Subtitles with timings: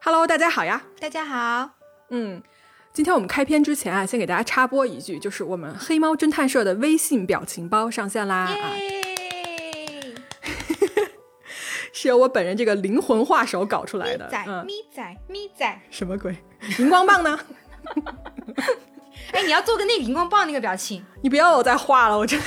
[0.00, 0.82] Hello，大家好呀！
[1.00, 1.70] 大家好，
[2.10, 2.42] 嗯，
[2.92, 8.46] 今天我们开篇之前啊，先给大家插播一句，就是我们黑猫侦探社的微信表情包上线啦！
[8.46, 10.14] 啊，耶！
[11.92, 14.28] 是由我本人这个灵魂画手搞出来的。
[14.28, 16.36] 仔嗯，咪仔咪仔，什么鬼？
[16.78, 17.38] 荧光棒呢？
[19.32, 21.04] 哎，你要做个那个荧光棒那个表情。
[21.22, 22.38] 你不要我再画了，我这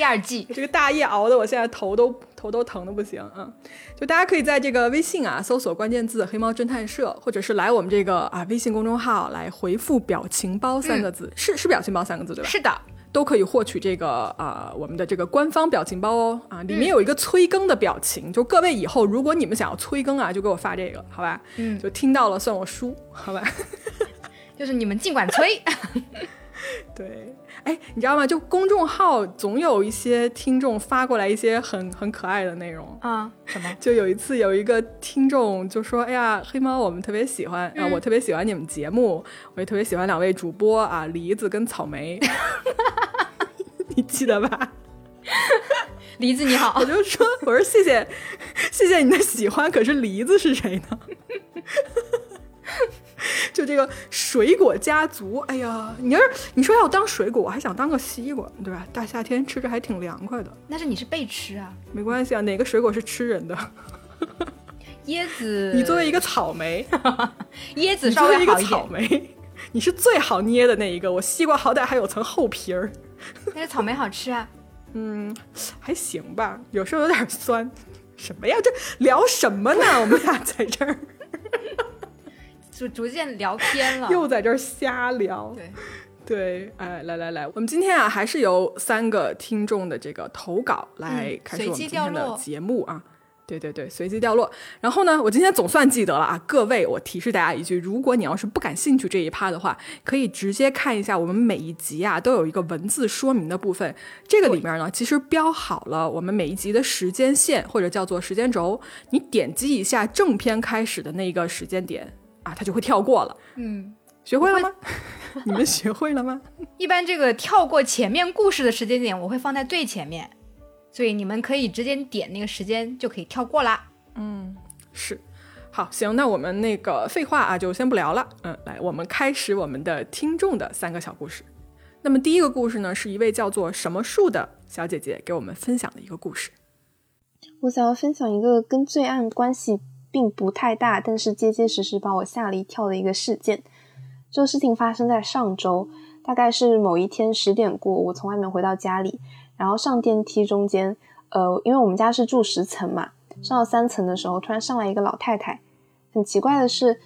[0.00, 3.22] 第二季这个大夜熬的，我现在头都头都疼的不行。
[3.36, 3.52] 嗯，
[3.94, 12.48] 就大家可以在这个微信啊搜索关键字“黑猫侦探社”，或者是来我们这个啊微信公众号来回复“表情包”三个字，是是表情包三个字对吧？
[12.48, 12.80] 是的，
[13.12, 21.38] 都可以获取这个啊、我们的这个官方表情包哦啊，里面有一个催更的表情，就各位以后如果你们想要催更啊，就给我发这个，好吧？
[21.58, 23.46] 嗯就听到了算我输，好吧？
[24.56, 25.60] 就是你们尽管催。
[26.96, 27.34] 对，
[27.70, 28.26] 哎，你知道吗？
[28.26, 32.98] 就公众号总有一些听众发过来一些很很可爱的内容。
[33.00, 33.30] 啊？
[33.44, 33.72] 什么？
[33.78, 42.18] 就有一次有一个听众就说：“哎呀，黑猫，我们特别喜欢啊、嗯我特别喜欢你们节目，我也特别喜欢两位主播啊，梨子跟草莓，
[43.94, 44.72] 你记得吧？”
[46.18, 48.06] 梨子你好我，就说，我说谢谢，
[48.72, 50.98] 谢谢你的喜欢，可是梨子是谁呢？
[53.52, 58.86] 就这个水果家族，哎呀，你要是你说要当水果，我还想当个西瓜，对吧？
[58.92, 63.56] 大夏天吃着还挺凉快的，但是你是被吃啊，没关系啊，哪个水果是吃人的？
[65.06, 65.72] 椰子。
[65.74, 66.86] 你作为一个草莓，
[67.76, 69.36] 椰子稍你作为一个微好一草，莓，
[69.72, 71.10] 你是最好捏的那一个。
[71.10, 72.92] 我西瓜好歹还有层厚皮儿，
[73.54, 74.48] 但是草莓好吃啊。
[74.92, 75.34] 嗯，
[75.78, 77.70] 还行吧，有时候有点酸。
[78.16, 78.56] 什么呀？
[78.62, 79.82] 这聊什么呢？
[80.00, 80.98] 我们俩在这儿。
[82.80, 84.08] 逐逐渐聊偏了。
[84.12, 85.54] 又在这儿瞎聊。
[85.54, 85.72] 对，
[86.24, 93.02] 对，哎，来来来，我们今天啊，还是由三个听众的这个投稿来嗯开始我们今天的节目啊。
[93.46, 94.48] 对对对，随机掉落。
[94.80, 103.92] 然后呢，我今天总算记得了啊，各位，我提示大家一句：如果你要是不感兴趣这一趴的话，可以直接看一下我们每一集啊都有一个文字说明的部分。
[104.28, 108.80] 这个里面呢，其实标好了我们每一集的时间线或者叫做时间轴。
[109.10, 113.36] 你点击一下正片开始的那个时间点啊，它就会跳过了。
[113.56, 114.72] 嗯，学会了吗？
[115.44, 116.40] 你们学会了吗？
[116.78, 120.28] 一般这个跳过前面故事的时间点，我会放在最前面，
[120.90, 123.88] 所以你们可以直接点那个时间就可以跳过啦。
[124.16, 124.56] 嗯
[124.92, 125.20] 是，
[125.70, 128.28] 好，行，那我们那个废话啊，就先不聊了。
[128.42, 131.44] 嗯，来，我们开始我们的听众的三个小故事。
[132.02, 136.50] 那么第一个故事呢，是一位叫做什么树的小姐姐给我们分享的一个故事。
[137.60, 139.78] 我想要分享一个跟罪案关系
[140.10, 143.62] 并不太大，但是结结实实把我吓了一跳的一个事件。
[144.30, 145.88] 这个事情发生在上周，
[146.22, 149.18] 大概是某一天十点过，我从外面回到家里，
[149.56, 150.96] 然后上电梯中间，
[151.30, 153.10] 呃，因为我们家是住十层嘛，
[153.42, 155.60] 上到三层的时候，突然上来一个老太太。
[156.12, 157.00] 很奇怪的是，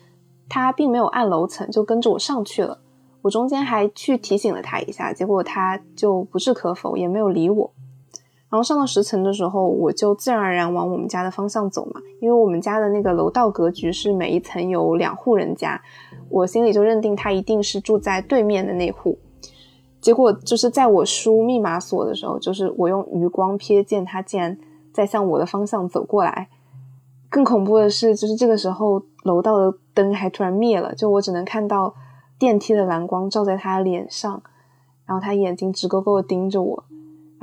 [0.49, 2.81] 她并没有按楼层，就跟着我上去了。
[3.23, 7.71] 我中间还去提醒了她一下，结果她就不置可否，也没有理我。
[8.55, 15.83] 然后上到十层的时候，我就自然而然往我们家的方向走嘛，因为我们家的那个楼道格局是每一层有两户人家，
[16.29, 19.19] 我心里就认定他一定是住在对面的那户。
[20.01, 24.57] 结果就是在我输密码锁的时候，就是我用余光瞥见他竟然
[24.93, 26.49] 在向我的方向走过来。
[27.29, 31.93] 更恐怖的是，就是这个时候楼道的灯还突然灭了，就我只能看到
[32.39, 34.41] 电梯的蓝光照在他的脸上，
[35.07, 36.85] 然后他眼睛直勾勾的盯着我。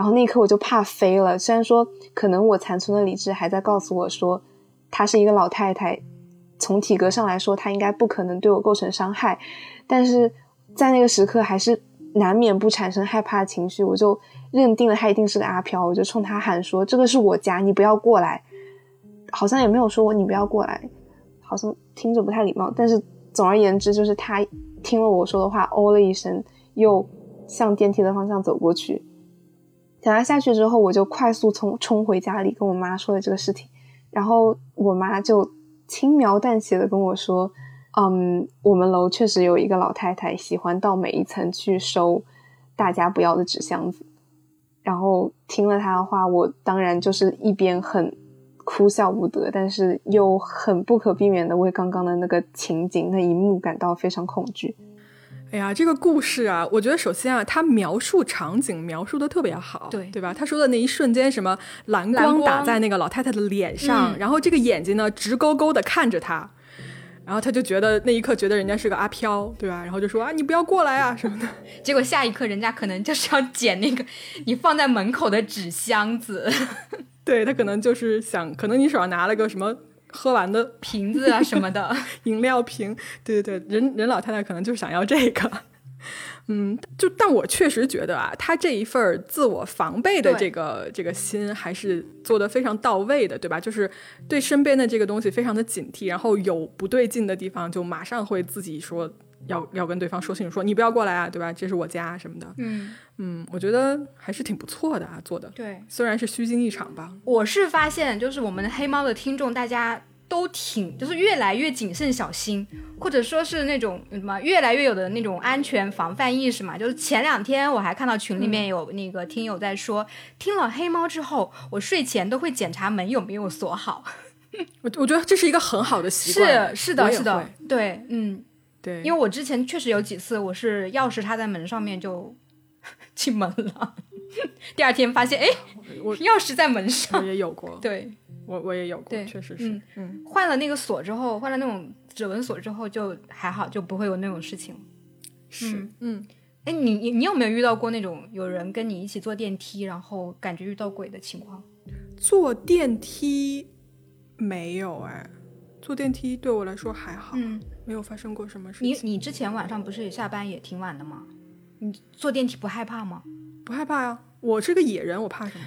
[0.02, 1.38] 然后那一刻我就怕飞了。
[1.38, 4.42] 虽然说可能我残存的理智还在告诉我说，
[4.90, 6.02] 她是一个老太太，
[6.58, 9.38] 从体格上来说她应该不可能对我构成伤害，
[9.86, 10.34] 但是
[10.76, 11.84] 在那个时刻还是
[12.16, 13.84] 难免不产生害怕的情绪。
[13.84, 14.20] 我就
[14.50, 18.42] 认定了她一定是个阿飘，我就冲她喊说：“这个是我家，你不要过来。”
[19.32, 20.90] 好像也没有说我你不要过来，
[21.42, 22.74] 好像听着不太礼貌。
[22.76, 23.00] 但是
[23.32, 24.44] 总而言之，就是她
[24.82, 27.08] 听了我说的话，哦了一声，又
[27.48, 29.06] 向电梯的方向走过去。
[30.02, 33.68] 等他下去之后，我就快速冲冲回家里跟我妈说了这个事情，
[34.10, 35.52] 然后我妈就
[35.88, 37.52] 轻描淡写的跟我说
[38.00, 42.24] ：“嗯，我们楼确实有一个老太太喜欢到每一层去收
[42.76, 44.06] 大家不要的纸箱子。”
[44.82, 48.18] 然后听了她的话，我当然就是一边很
[48.66, 54.76] 哭笑不得，但是又很不可避免的为刚刚的那个情景那一幕感到非常恐惧。
[55.52, 60.34] 哎呀，这个故事啊，我觉得首先啊，他描述场景描述的特别好，对对吧？
[60.34, 66.50] 他说的那一瞬间，什么蓝光打在那个老太太的脸上，嗯然后这个眼睛呢直勾勾的看着他，
[67.26, 69.84] 然后他就觉得那一刻觉得人家是个阿飘，对吧？
[69.84, 71.46] 然后就说啊，你不要过来啊什么的。
[71.84, 74.06] 结果下一刻人家可能就是要捡那个
[74.46, 76.50] 你放在门口的纸箱子。
[77.26, 79.76] 对他可能就是想，可能你手上拿了个什么
[80.12, 81.96] 喝完的瓶子啊什么的。
[82.24, 85.52] 饮料瓶，对对对，人人老太太可能就想要这个。
[86.48, 93.60] 嗯，就但我确实觉得啊，他这一份儿自我防备的这个这个心还是做的非常到位的，对吧？
[93.60, 93.90] 就是
[94.28, 99.10] 对身边的这个东西非常的警惕，然后有不对劲的地方就马上会自己说
[99.48, 101.52] 要要跟对方说清楚，说你不要过来啊，对吧？
[101.52, 102.48] 这是我家什么的。
[102.58, 107.12] 嗯，嗯，我觉得还是挺不错的啊，做的，对，虽然是虚惊一场吧。
[107.24, 112.66] 我是发现，就是我们的黑猫的听众，大家都挺，就是越来越谨慎小心，
[113.00, 116.78] 或者说是那种什么越来越有的那种安全防范意识嘛。
[116.78, 120.06] 就是前两天我还看到群里面有那个听友在说，
[120.40, 124.04] 听了黑猫之后，我睡前都会检查门有没有锁好。
[124.82, 128.44] 我我觉得这是一个很好的习惯，是是的，是的，对，嗯，
[128.82, 132.36] 对，因为我之前确实有几次，我是钥匙插在门上面就
[133.14, 133.96] 进门了，
[134.76, 135.48] 第二天发现，哎，
[136.04, 137.26] 我 钥匙在门我上。
[137.26, 138.12] 也有过，对，
[138.46, 144.76] 我我也有过，对确实是，嗯嗯换了那个锁之后，换了那种指纹锁之后，就还好，就不会有那种事情。
[145.50, 146.26] 是，嗯。
[146.64, 151.64] 哎，你你你有没有遇到过那种有人跟你一起坐电梯，然后感觉遇到鬼的情况？
[152.16, 153.68] 坐电梯
[154.38, 155.28] 没有哎，
[155.82, 157.60] 坐电梯对我来说还好，嗯，
[157.92, 161.24] 没有发生过什么事你情，你之前晚上不是下班也挺晚的吗？
[161.80, 163.22] 你坐电梯不害怕吗？
[163.66, 164.18] 不害怕呀。
[164.40, 165.66] 我是个野人，我怕什么？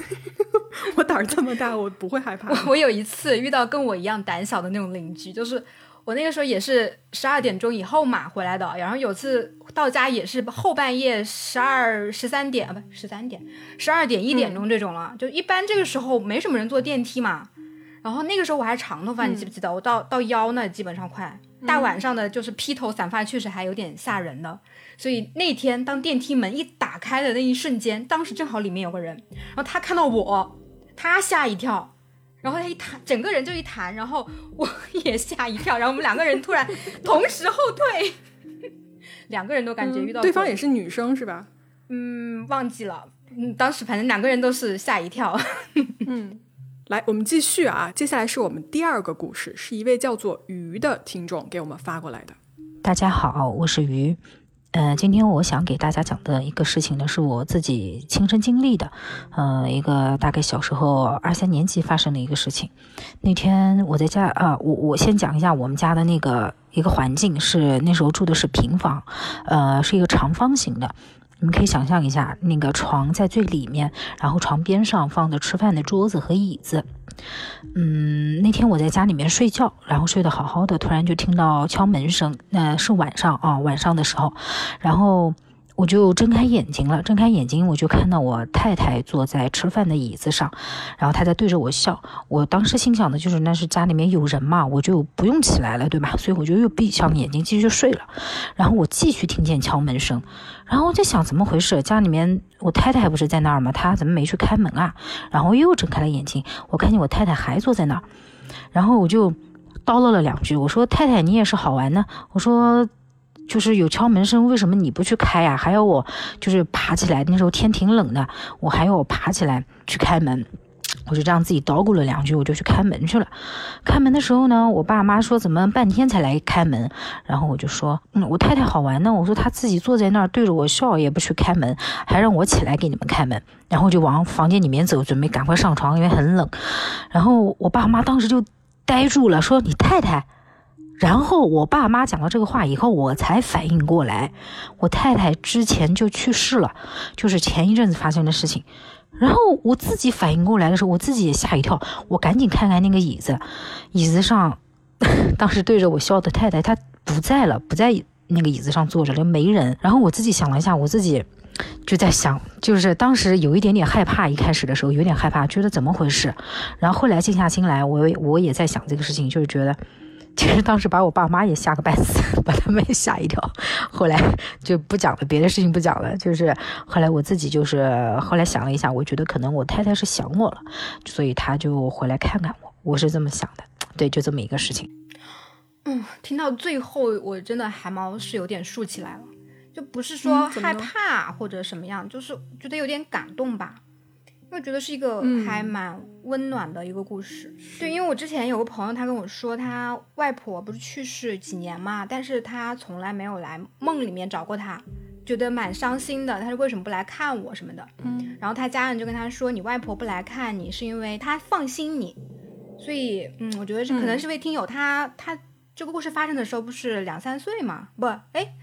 [0.96, 2.48] 我胆儿这么大，我不会害怕。
[2.48, 5.62] 我我有一次遇到跟我一样胆小的那种邻居，就是
[6.06, 13.44] 我那个时候也是十二点钟以后嘛回来的，然后有次到家也是后半夜十二十三点啊不十三点
[13.76, 17.50] 十二点一点钟这种了，就一般这个时候没什么人坐电梯嘛。
[18.06, 19.74] 然后那个时候我还长头发，你记不记得？
[19.74, 24.60] 我到到腰那基本上快，大晚上的就是披头散发，确实还有点吓人的。
[24.96, 30.56] 所以那天当电梯门一打开的那一瞬间，当时正好里面有个人，然后他看到我，
[30.94, 31.96] 他吓一跳，
[32.42, 34.24] 然后他一弹，整个人就一弹，然后
[34.56, 34.68] 我
[35.04, 36.64] 也吓一跳，然后我们两个人突然
[37.02, 38.12] 同时后退，
[39.26, 41.48] 两个人都感觉遇到、嗯对方也是女生是吧？
[41.88, 45.36] 嗯忘记了，嗯，当时反正两个人都是吓一跳。
[46.88, 52.34] 来，我们继续啊，接下来是我们第二个故事，是一位叫做鱼的听众给我们发过来的。
[52.80, 54.16] 大家好，我是鱼。
[54.70, 58.92] 呃，今天我想给大家讲的一个事情呢，是我自己亲身经历的，
[59.30, 62.70] 呃，一个大概小时候二三年级发生的一个事情。
[63.20, 69.02] 那天我在家啊、我我先讲一下我们家的那个一个环境是那时候住的是平房，
[69.46, 70.94] 呃，是一个长方形的。
[71.38, 76.84] 你们可以想象一下，那个床在最里面，然后床边上放着吃饭的桌子和椅子。
[77.74, 84.32] 嗯，那天我在家里面睡觉，然后睡得好好的，突然就听到敲门声，那、是晚上啊，晚上的时候，
[84.80, 85.34] 然后
[85.76, 90.50] 我就睁开眼睛了，睁开眼睛我就看到我太太坐在吃饭的椅子上，
[90.96, 92.02] 然后她在对着我笑。
[92.28, 96.14] 我当时心想的就是那是家里面有人嘛，我就不用起来了，对吧？
[96.16, 98.00] 所以我就又闭上眼睛继续睡了。
[98.54, 100.22] 然后我继续听见敲门声，
[100.64, 101.82] 然后我在想怎么回事？
[101.82, 103.70] 家里面我太太还不是在那儿吗？
[103.70, 104.94] 她怎么没去开门啊？
[105.30, 108.02] 然后又睁开了眼睛，我看见我太太还坐在那儿，
[108.72, 109.30] 然后我就
[109.84, 112.88] 叨唠了两句，我说：“太太，你也是好玩呢。”我说。
[113.48, 116.06] 就是有敲门声，为什么你不去开呀、还要我
[116.40, 118.28] 就是爬起来，那时候天挺冷的，
[118.60, 120.46] 我还要我爬起来去开门。
[121.08, 123.28] 我就这样自己叨咕了两句，我就去开门去了。
[123.84, 126.90] 开门的时候呢，我爸妈说怎么半天才来开门，
[127.24, 129.12] 然后我就说，嗯，我太太好玩呢。
[129.12, 133.40] 我说她自己坐在那儿对着我笑，也不去开门，还让我起来给你们开门。
[133.68, 136.48] 然后就往房间里面走，准备赶快上床，因为很冷。
[137.10, 138.44] 然后我爸妈当时就
[138.84, 140.26] 呆住了，说你太太。
[140.98, 144.32] 然后我爸妈讲到这个话以后，我才反应过来，
[144.78, 146.74] 我太太之前就去世了，
[147.16, 148.64] 就是前一阵子发生的事情。
[149.18, 153.38] 然后我自己反应过来的时候，我自己也吓一跳，我赶紧看看那个椅子，
[153.92, 154.58] 椅子上
[155.38, 157.92] 当时对着我笑的太太，她不在了，不在
[158.28, 159.76] 那个椅子上坐着了，没人。
[159.80, 161.24] 然后我自己想了一下，我自己
[161.86, 166.34] 就在想，就是当时有一点点害怕，一开始的时候有点害怕，觉得怎么回事。
[166.78, 169.76] 然后后来静下心来，我我也在想这个事情，就是觉得。
[170.36, 173.40] 其实当时把我爸妈也吓个半死， 把他们也吓一跳。
[173.90, 174.20] 后来
[174.62, 176.16] 就不讲了，别的事情不讲了。
[176.18, 176.54] 就是
[176.86, 177.88] 后来我自己就是
[178.20, 180.60] 后来想了一下，我觉得可能我太太是想我了，
[181.06, 182.72] 所以她就回来看看我。
[182.82, 183.64] 我是这么想的，
[183.96, 184.88] 对，就这么一个事情。
[185.86, 189.22] 嗯，听到最后，我真的汗毛是有点竖起来了，
[189.74, 193.76] 就不是说害怕或者什么样，就是觉得有点感动吧。
[194.56, 195.44] 因为觉得是一个嗯。
[195.44, 204.82] 还蛮温暖的一个故事，对，因为我之前有个朋友，他跟我说，他外婆不是去世几年嘛，但是他从来没有来梦里面找过他，
[205.24, 206.40] 觉得蛮伤心的。
[206.40, 212.16] 他说为什么不来看我什么的，嗯，然后他家人就跟他说，你外婆不来看你是因为她放心你，
[212.78, 215.38] 所以嗯，我觉得是可能是位听友他他
[215.76, 217.90] 这个故事发生的时候不是两三岁嘛？
[217.96, 218.54] 不，哎，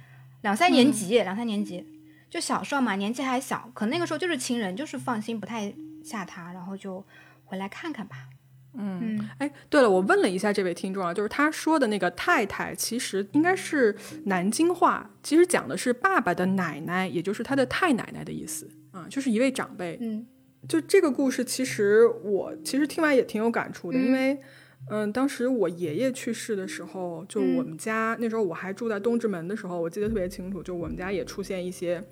[0.41, 1.85] 两三年级，两三年级，
[2.33, 5.71] 就小时候嘛，年纪还小，可那个时候就是亲人，就是放心不太
[6.03, 7.05] 下他，然后就
[7.45, 8.15] 回来看看吧。
[8.75, 19.99] 嗯，哎，对了，我问了一下这位听众啊，就是他说的那个太太，其实应该是南京话，其实讲的是爸爸的奶奶，也就是他的太奶奶的意思啊，就是一位长辈。
[20.01, 20.25] 嗯，
[20.67, 24.41] 就这个故事，其实我其实听完也挺有感触的，因为
[24.89, 32.03] 嗯，当时我爷爷去世的时候，就我们家那时候我还住在东直门的时候，我记得特别清楚，就我们家也出现一些。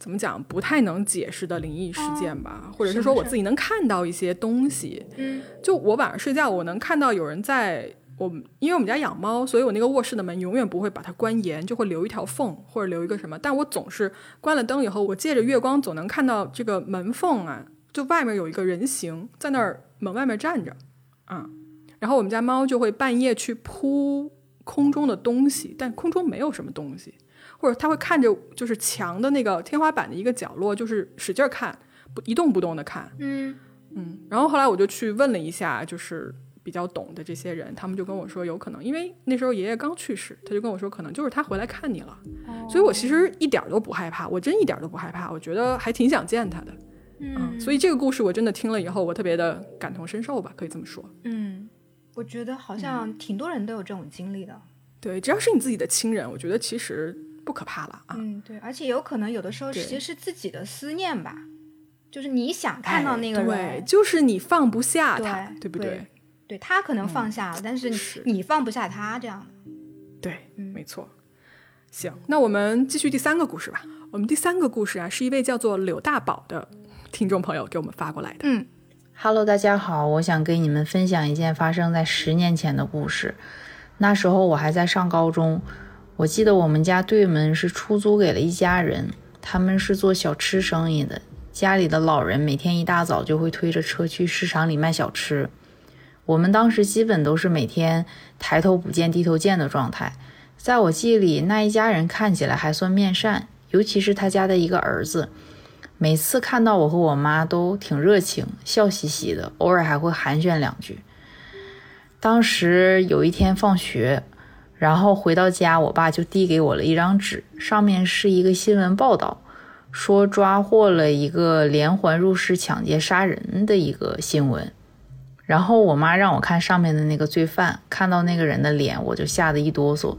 [0.00, 5.04] 怎么讲不太能解释的灵异事件吧，或者是说我自己能看到一些东西。
[5.16, 13.36] 嗯，就我晚上睡觉，我能看到有人在我，因为我们家养猫，所以我那个卧室的门永远不会把它关严，就会留一条缝或者留一个什么。
[13.36, 20.76] 但我总是关了灯以后，我借着月光总能看到这个门缝啊，就外面有一个人形在那儿门外面站着，
[21.24, 21.50] 啊，
[21.98, 24.30] 然后我们家猫就会半夜去扑
[24.64, 27.14] 空中的东西，但空中没有什么东西。
[27.60, 31.76] 或者它会看着就是墙的那个天花板的一个角落，就是使劲看，
[32.14, 33.10] 不一动不动的看。
[33.18, 33.52] 嗯
[33.96, 34.18] 嗯。
[34.30, 42.16] 然后后来我就去问了一下，就是比较懂的这些人，他们就跟我说，有可能因为那时候爷爷刚去世，他就跟我说，可能就是他回来看你了。
[42.46, 42.68] 哦。
[42.70, 46.72] 所以我其实一点都不害怕，我真一点都不害怕，我觉得还挺想见他的。
[47.18, 47.58] 嗯。
[47.58, 51.04] 所以这个故事我真的听了以后，我特别的感同身受吧，可以这么说。
[51.24, 51.68] 嗯，
[52.18, 54.60] 我觉得好像挺多人都有这种经历的。
[55.00, 57.16] 对，只要是你自己的亲人，我觉得其实。
[57.44, 58.16] 不可怕了啊！
[58.18, 61.34] 嗯，对，而且有可能有的时候其实是自己的思念吧，
[62.10, 66.06] 就是你想看到那个人，对，就是你放不下他，对不对？
[66.46, 67.88] 对他可能放下了，但是
[68.26, 69.46] 你放不下他，这样。
[70.20, 71.08] 对，没错。
[71.90, 73.82] 行，那我们继续第三个故事吧。
[74.10, 76.68] 我们第三个故事啊，是一位叫做柳大宝的
[77.10, 78.40] 听众朋友给我们发过来的。
[78.42, 78.66] 嗯
[79.20, 83.34] ，Hello，大家好，我想跟你们分享一件发生在十年前的故事。
[83.96, 85.60] 那时候我还在上高中。
[86.14, 89.10] 我记得我们家对门是出租给了一家人，
[89.42, 91.20] 他们是做小吃生意的，
[91.52, 95.50] 家里的老人每天一大早就会推着车去市场里卖小吃。
[96.24, 98.06] 我们当时基本都是每天
[98.38, 100.12] 抬头不见低头见的状态。
[100.56, 105.28] 在我记忆里，那一家人看起来还算面善，尤其是他家的一个儿子，
[105.98, 111.00] 每次看到我和我妈都挺热情，笑嘻嘻的，偶尔还会寒暄两句。
[112.18, 114.22] 当时有一天放学。
[114.80, 119.42] 然后回到家，我爸就递给我了一张纸，上面是一个新闻报道，
[119.90, 124.70] 说抓获了一个连环入室抢劫杀人的一个新闻。
[125.42, 130.16] 然后我妈让我看上面的那个罪犯，看到那个人的脸，我就吓得一哆嗦。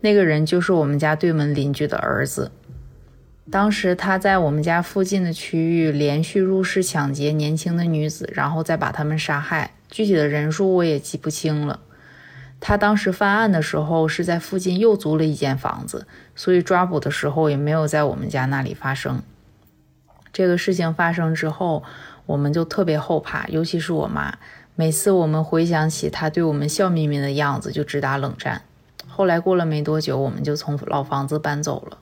[0.00, 2.50] 那个人就是我们家对门邻居的儿子。
[3.50, 11.80] 当时他在我们家附近的区域连续入室抢劫年轻的女子，然后再把他们杀害，具体的人数我也记不清了。
[12.60, 16.06] 他当时犯案的时候是在附近又租了一间房子，
[16.36, 19.20] 所以抓捕的时候也没有在我们家那里发生。
[20.32, 21.82] 这个事情发生之后，
[22.26, 24.38] 我们就特别后怕，尤其是我妈。
[24.76, 28.62] 每次我们回想起她对我们笑眯眯的样子，就直打冷战。
[29.08, 31.98] 后来过了没多久，我们就从老房子搬走了。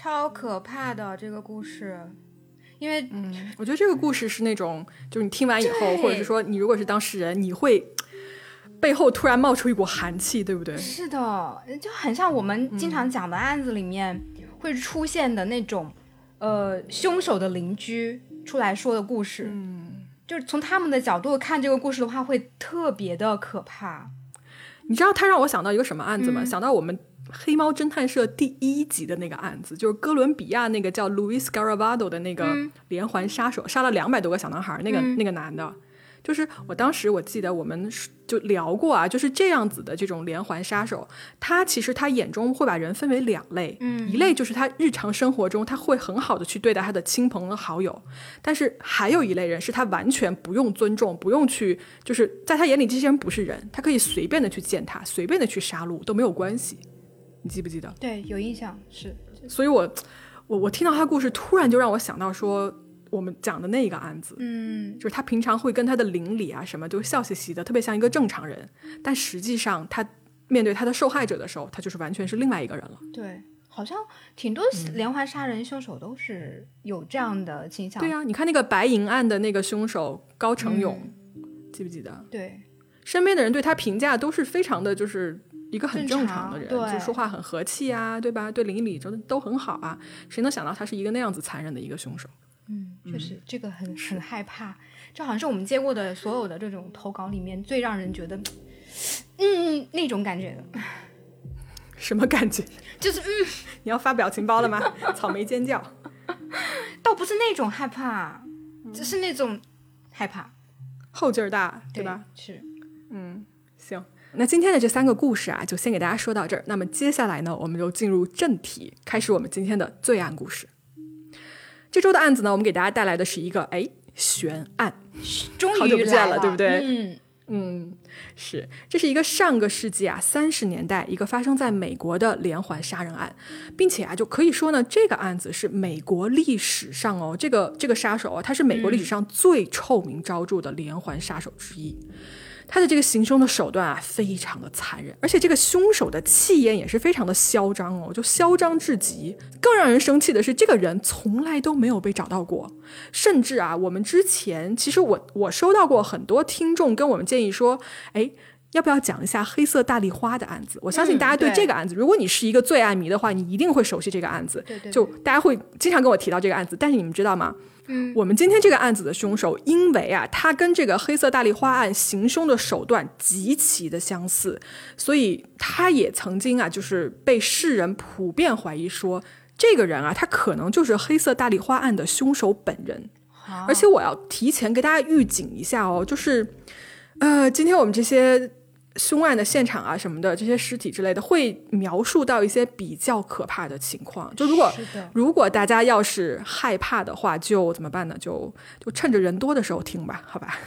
[0.00, 1.98] 超可怕的这个故事，
[2.78, 7.84] 因为嗯，我觉得这个故事是那种，就是你听完以后，或者是说你如果是当事人，你会。
[8.80, 10.76] 背后突然冒出一股寒气，对不对？
[10.76, 14.24] 是的，就很像我们经常讲的案子里面
[14.60, 15.92] 会出现的那种，
[16.38, 19.48] 呃，凶手的邻居出来说的故事。
[19.50, 24.12] 嗯，就是从他们的角度看这个故事的话，会特别的可怕。
[24.88, 26.44] 你知道他让我想到一个什么案子吗？
[26.44, 26.96] 想到我们
[27.30, 32.56] 黑猫侦探社第一集的那个案子，就是哥伦比亚那个叫 Luis Garavado 的那个
[32.88, 35.74] 连环杀手，杀了两百多个小男孩，那个那个男的。
[36.20, 37.90] 就是我当时我记得我们
[38.26, 41.06] 就聊过啊，就是这样子的这种连环杀手，
[41.38, 48.02] 他其实他眼中会把人分为两类，嗯，一类就是他日常生活中他会很好的去对待他的亲朋好友，
[48.42, 56.78] 但是还有一类人是他完全不用尊重，不用去，就是在他眼里这些人不是人，他可以随便的去践踏，随便的去杀戮都没有关系，
[57.48, 57.90] 你记不记得？
[57.98, 59.16] 对，有印象是，
[59.48, 59.90] 所以我
[60.46, 62.84] 我我听到他故事，突然就让我想到说。
[63.10, 68.68] 我们讲的那一个案子，嗯，就是他平常会跟他的邻里啊什么都笑嘻嘻的，特别像一个正常人，
[69.02, 70.06] 但实际上他
[70.48, 72.98] 面对他的受害者的时候，他就是完全是另外一个人了。
[73.10, 73.96] 对，好像
[74.36, 74.62] 挺多
[74.92, 77.98] 连环杀人凶手都是有这样的倾向。
[77.98, 81.10] 对呀，你看那个白银案的那个凶手高成勇，
[81.72, 82.26] 记不记得？
[82.30, 82.60] 对，
[83.06, 85.40] 身边的人对他评价都是非常的，就是
[85.70, 88.50] 一个很正常的人，就说话很和气啊，对吧？
[88.50, 89.98] 对邻里都都很好啊，
[90.28, 92.28] 谁能想到他是一个那样子残忍的一个凶手？
[92.68, 92.96] 嗯。
[93.10, 94.76] 确实这个很很害怕，
[95.14, 98.38] 这好像是我们接过的所有的这种投稿里面最让人觉得，
[99.38, 100.80] 嗯，那种感觉的，
[101.96, 102.62] 什么感觉？
[103.00, 103.24] 就是嗯，
[103.84, 104.78] 你要发表情包了吗？
[105.14, 105.82] 草莓尖叫，
[107.02, 108.42] 倒不是那种害怕，
[108.92, 109.58] 只是那种
[110.10, 110.52] 害怕，
[111.10, 112.24] 后劲儿大，对吧？
[112.34, 112.62] 是，
[113.10, 113.46] 嗯，
[113.78, 114.04] 行。
[114.34, 116.62] 那今天的这三个故事啊，就先给大家说到这儿。
[116.66, 120.68] 那么接下来呢，我们就进入正题，开始我们今天的罪案故事。
[121.90, 124.92] 这周的案子呢，我们给大家带来的是一个哎悬案，
[125.56, 127.92] 终于好久不见了，了对不对嗯，嗯，
[128.36, 133.34] 是，这是一个上个世纪啊三十年代一个发生在美国的连环杀人案，
[133.76, 141.96] 并且啊就可以说呢，这个案子是美国历史上哦，这个这个杀手啊，他是美国历史上最臭名昭著的连环杀手之一。
[142.68, 149.34] 他的这个行凶的手段啊，非常的残忍，而且这个凶手的气焰也是非常的嚣张哦，就嚣张至极。
[149.60, 152.70] 更让人生气的是，这个人从来都没有被找到过，
[153.10, 157.80] 甚至啊，我们之前其实我我收到过很多听众跟我们建议说，
[158.12, 158.30] 哎。
[158.72, 160.78] 要不要讲一下黑色大丽花的案子？
[160.82, 164.62] 我相信大家对对这个案子，如果你是一个罪案迷的话，你一定会熟悉这个案子。
[164.66, 167.54] 对对就大家会经常跟我提到这个案子，但是你们知道吗？
[167.88, 174.60] 嗯，我们今天这个案子的凶手，因为啊，他跟这个黑色大丽花案行凶的手段极其的相似，
[174.96, 179.22] 所以他也曾经啊，就是被世人普遍怀疑说，
[179.56, 183.10] 这个人啊，他可能就是黑色大丽花案的凶手本人。
[183.66, 186.46] 而且我要提前给大家预警一下哦，就是，
[187.18, 188.50] 呃，今天我们这些
[188.98, 194.34] 凶案的现场啊什么的，这些尸体之类的，会描述到一些比较可怕的情况。
[194.36, 194.70] 就如果
[195.14, 198.16] 如果大家要是害怕的话，就怎么办呢？
[198.18, 200.58] 就就趁着人多的时候听吧，好吧？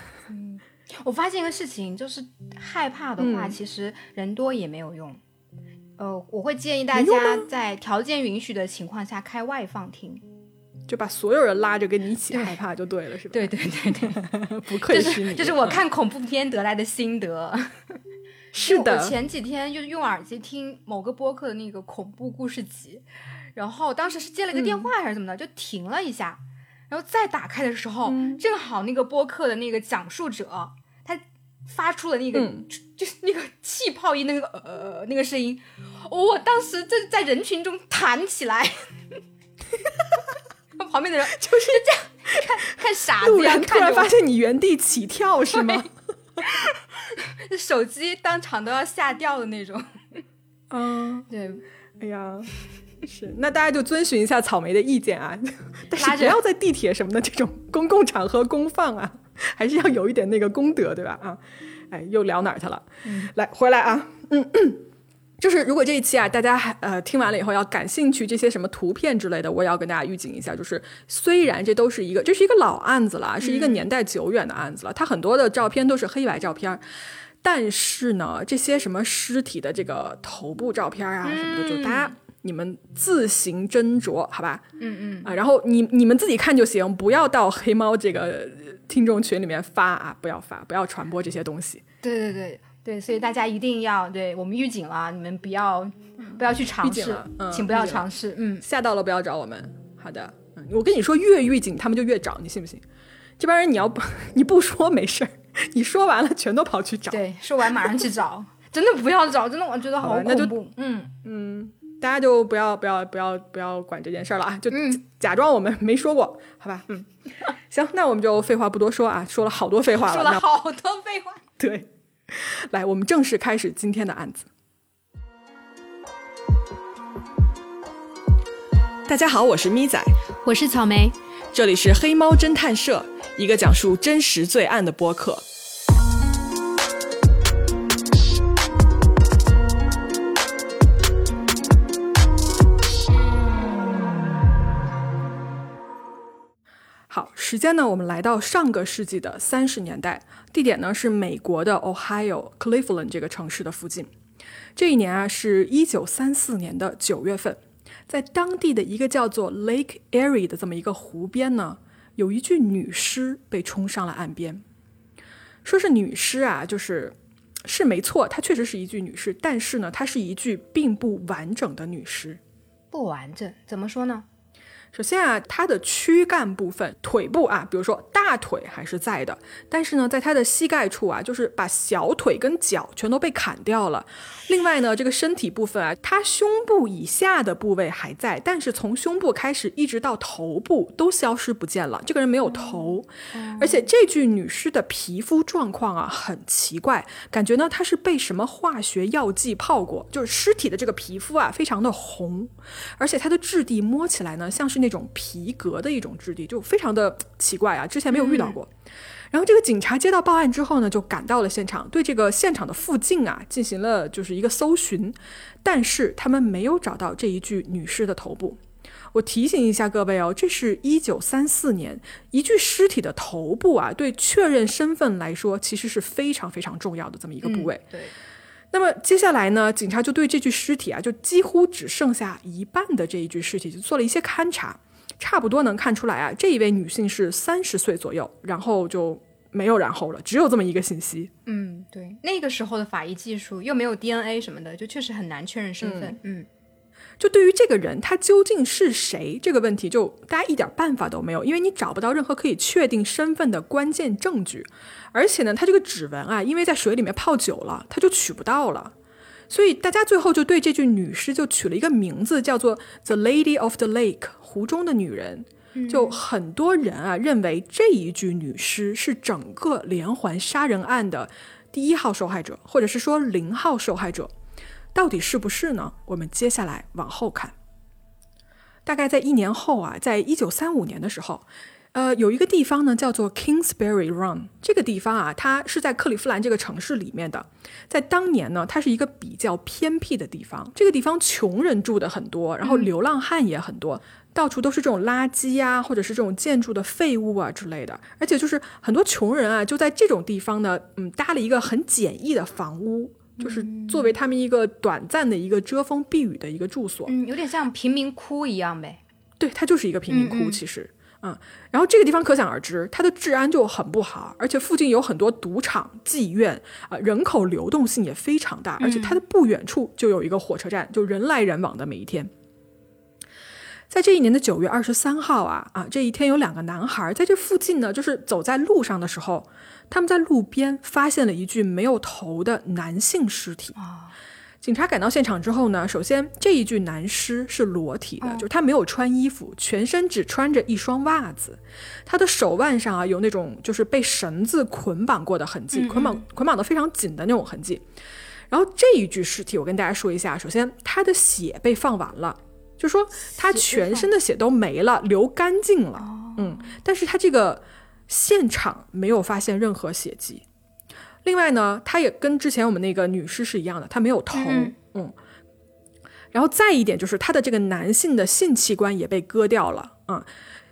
[1.04, 5.16] 我发现一个事情，就是害怕的话，嗯其实人多也没有用。
[5.98, 10.20] 呃，我会建议大家在条件允许的情况下开外放听。
[10.88, 13.34] 就把所有人拉着跟你一起害怕就对了，是吧？
[13.34, 17.58] 对对对对， 不愧这是你，是这是我看恐怖片得来的心得。
[18.52, 23.02] 是的我，前几天就是用耳机听某个播客的那个恐怖故事集，
[23.54, 26.38] 然后当时是接了一个电话还是怎么的，就停了一下，
[26.90, 30.72] 然后再打开的时候，嗯正好那个播客的那个讲述者
[31.04, 31.20] 他
[31.68, 35.60] 发出了那个、嗯就是那个气泡音那个呃那个声音，
[36.12, 38.70] 我当时在在人群中弹起来。
[40.92, 42.02] 旁边的人就是这样
[42.46, 43.32] 看看傻子
[43.66, 45.82] 突然发现你原地起跳是吗？
[47.58, 49.84] 手机当场都要吓掉的那种。
[50.70, 51.52] 嗯，对，
[52.02, 52.40] 哎呀，
[53.08, 55.38] 是，那大家就遵循一下草莓的意见啊，
[55.90, 59.14] 但是不要在地铁什么的这种公共场合公放啊，
[59.56, 61.20] 还是要有一点那个功德，对吧？
[61.22, 61.38] 啊，
[61.92, 62.82] 哎，又聊哪儿去了？
[63.36, 64.50] 来，回来啊，嗯。
[65.42, 76.80] 就是如果这一期啊，大家还呃听完了以后要感兴趣这些什么图片之类的，我也要跟大家预警一下，就是虽然这都是一个这是一个老案子了，是一个年代久远的案子了，它很多的照片都是黑白照片儿，
[77.42, 84.62] 但是呢，这些什么尸体的这个头部照片啊什么的，就大家你们自行斟酌，好吧？
[84.80, 88.46] 嗯嗯，啊，然后你你们自己看就行，不要到黑猫这个呃
[88.88, 91.82] 听众群里面发啊，不要发，不要传播这些东西。
[92.00, 95.90] 对对对对，所以大家一定要对我们预警了，你们不要
[96.38, 97.16] 不要去尝试
[97.52, 98.34] 请不要尝试。
[98.38, 99.74] 嗯，吓到了不要找我们。
[99.98, 102.82] 好的，嗯，我跟你说，越预警他们就越找，你信不信？
[103.38, 104.02] 这帮人你要不
[104.36, 105.30] 你不说没事儿，
[105.74, 107.12] 你说完了全都跑去找。
[107.12, 110.68] 对，说完马上去找， 真的不要找，真的我觉得好恐怖。
[110.78, 116.84] 嗯，嗯，大家就不要不要不要不要管这件事儿了啊，就嗯假装我们没说过，好吧？
[116.88, 117.06] 嗯，
[117.70, 121.32] 行，那我们就废话不多说啊，说了好多废话了说了好多废话。
[121.58, 121.88] 对，
[122.72, 124.46] 来，我们正式开始今天的案子。
[129.08, 130.02] 大家好，我是咪仔，
[130.46, 131.12] 我是草莓，
[131.52, 133.06] 这里是黑猫侦探社，
[133.38, 135.38] 一个讲述真实罪案的播客。
[147.44, 150.22] 时间呢，我们来到上个世纪的三十年代，
[150.54, 154.06] 地点呢是美国的 Ohio Cleveland 这个城市的附近。
[154.76, 157.58] 这一年啊，是一九三四年的九月份，
[158.08, 161.80] 在当地的一个叫做 Lake Erie 的这么一个湖边呢，
[162.14, 164.62] 有一具女尸被冲上了岸边。
[165.64, 167.16] 说是女尸啊，就是
[167.66, 172.38] 是没错，她确实是一具女尸，但是呢，它是一具并不完整的女尸。
[172.92, 174.26] 不完整，怎么说呢？
[174.92, 179.38] 首先啊，它的躯干部分，腿部啊，比如说大腿还是在的，
[179.70, 184.06] 但是呢，在它的膝盖处啊，就是把小腿跟脚全都被砍掉了。
[184.52, 192.04] 另外呢，这个身体部分啊，它胸部以下的部位还在，但是从胸部开始一直到头部都消失不见了。
[192.06, 193.06] 这个人没有头，
[193.62, 202.50] 而且这具女尸的皮肤状况啊很奇怪，感觉呢她是被什么化学药剂泡过，就是尸体的这个皮肤啊非常的红，
[202.98, 208.68] 而且它的质地摸起来呢像是那种皮革的一种质地，就非常的奇怪啊，之前没有遇到过。
[209.32, 215.12] 然后这个警察接到报案之后呢，就赶到了现场，对这个现场的附近啊进行了就是一个搜寻，
[215.64, 218.58] 但是他们没有找到这一具女尸的头部。
[219.14, 222.00] 我提醒一下各位哦，这是一九三四年，
[222.32, 227.80] 一具尸体的头部啊，对确认身份来说，其实是非常非常重要的这么一个部位。
[227.90, 228.02] 对。
[228.74, 234.80] 那么接下来呢，警察就对这具尸体啊，就几乎只剩下一半的这一具尸体，就做了一些勘察。
[235.20, 239.20] 差不多能看出来啊，这一位女性是三十岁左右，然后就
[239.52, 241.30] 没有然后了，只有这么一个信息。
[241.46, 246.18] 嗯，对，那个时候的法医技术又没有 DNA 什么的，就确实很难确认身份。
[246.24, 246.46] 嗯，
[247.18, 254.66] 就对于这个人他究竟是谁这个问题，就大家一点办法都没有，因为你找不到任何可以确定身份的关键证据，
[255.12, 258.94] 而且呢，他这个指纹啊，因为在水里面泡久了，他就取不到了。
[259.52, 265.44] 所以大家最后就对这具女尸就取了一个名字，叫做 The Lady of the Lake，湖中的女人。
[265.90, 271.30] 就很多人啊认为这一具女尸是整个连环杀人案的
[271.70, 274.30] 第一号受害者，或者是说零号受害者，
[274.94, 275.96] 到底是不是呢？
[276.06, 277.52] 我们接下来往后看。
[278.86, 281.46] 大概在一年后啊，在一九三五年的时候。
[281.94, 284.48] 呃，有一个地方呢，叫做 Kingsbury Run。
[284.62, 287.46] 这个地方啊，它是在克利夫兰这个城市里面的。
[287.90, 290.72] 在当年呢，它是一个比较偏僻的地方。
[290.74, 294.02] 这个地方穷人住的很多，然后流浪汉也很多，
[294.34, 298.00] 到处都是这种垃圾啊，或者是这种建筑的废物啊之类的。
[298.20, 307.06] 而且就是很多穷人啊，就在这种地方呢，嗯，搭了一个很简易的房屋，就是作为他们一个短暂的一个遮风避雨的一个住所。
[307.10, 309.00] 嗯，有点像贫民窟一样呗。
[309.38, 310.90] 对，它就是一个贫民窟，其实。
[310.90, 310.98] 嗯，
[311.70, 322.30] 然后这个地方可想而知，它的治安就很不好，而且附近有很多赌场、妓院，啊，人口流动性也非常大，而且它的不远处就有一个火车站，就人来人往的每一天。
[323.88, 329.50] 在这一年的九月二十三号啊啊，这一天有两个男孩在这附近呢，就是走在路上的时候，
[329.90, 334.11] 他们在路边发现了一具没有头的男性尸体啊。
[334.62, 341.58] 警察赶到现场之后呢，首先这一具男尸是裸体的，就是他没有穿衣服，全身只穿着一双袜子，
[342.06, 347.82] 他的手腕上啊有那种就是被绳子捆绑过的痕迹，捆绑捆绑的非常紧的那种痕迹。
[348.50, 352.38] 然后这一具尸体，我跟大家说一下，首先他的血被放完了，
[352.78, 353.04] 就说
[353.38, 356.00] 他全身的血都没了，流干净了，
[356.38, 357.64] 嗯，但是他这个
[358.08, 360.44] 现场没有发现任何血迹。
[361.24, 364.40] 另外呢，他也跟之前我们那个女尸是一样的，他没有头，
[364.94, 365.14] 嗯，
[366.32, 370.24] 然后再一点就是他的这个男性的性器官也被割掉了，嗯，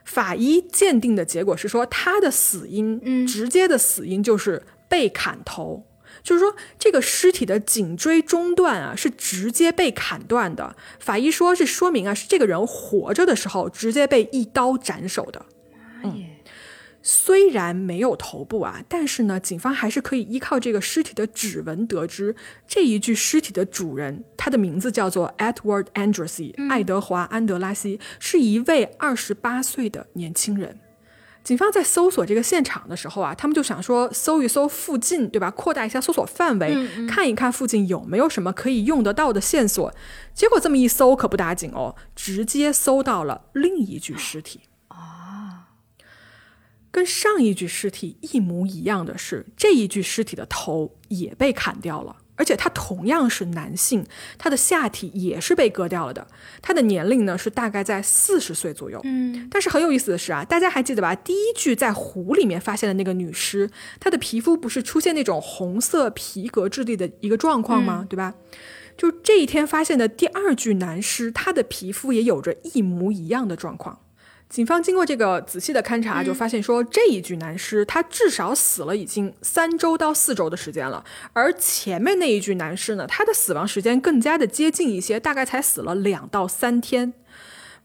[0.05, 5.85] 法医鉴定的结果是说他的死因，嗯，直接的死因就是被砍头，
[6.23, 15.58] 就是说这个尸体的颈椎中段啊是直接被砍断的，法医说是说明啊是这个人活着的时候直接被一刀斩首的，嗯。
[17.01, 22.35] 虽然没有头部啊，但是呢，警方还是可以依靠这个尸体的指纹得知
[22.67, 30.79] 这一具尸体的主人，他的名字叫做 Edward Andrews，爱德华·安德拉西，是一位二十八岁的年轻人。
[31.41, 35.49] 警方在搜索这个现场的时候啊，他们就想说搜一搜附近，对吧？
[35.49, 36.75] 扩大一下搜索范围，
[37.07, 39.91] 看一看附近有没有什么可以用得到的线索。
[40.35, 44.59] 结果这么一搜可不打紧哦，直接搜到了另一具 尸体。
[46.91, 54.05] 跟上一具尸体一模一样的是，这一具尸体的头也被砍掉了，而且他同样是男性，
[54.37, 56.27] 他的下体也是被割掉了的。
[56.61, 58.99] 他的年龄呢是大概在四十岁左右。
[59.03, 61.13] 嗯，但是很有意思的是啊，大家还记得吧？
[61.13, 68.05] 第一具在湖里面发现的那个女尸，她的皮肤不是出现那种红色皮革质地的一个状况吗？
[68.09, 68.33] 对吧？
[68.97, 74.01] 就这一天发现的第二具男尸，他的皮肤也有着一模一样的状况。
[74.49, 87.13] 警方经过这个仔细的勘察，就发现说这一具男尸他至少死了已经三周到四周的时间了，而前面那一具男尸呢，他的死亡时间更加的接近一些，大概才死了两到三天。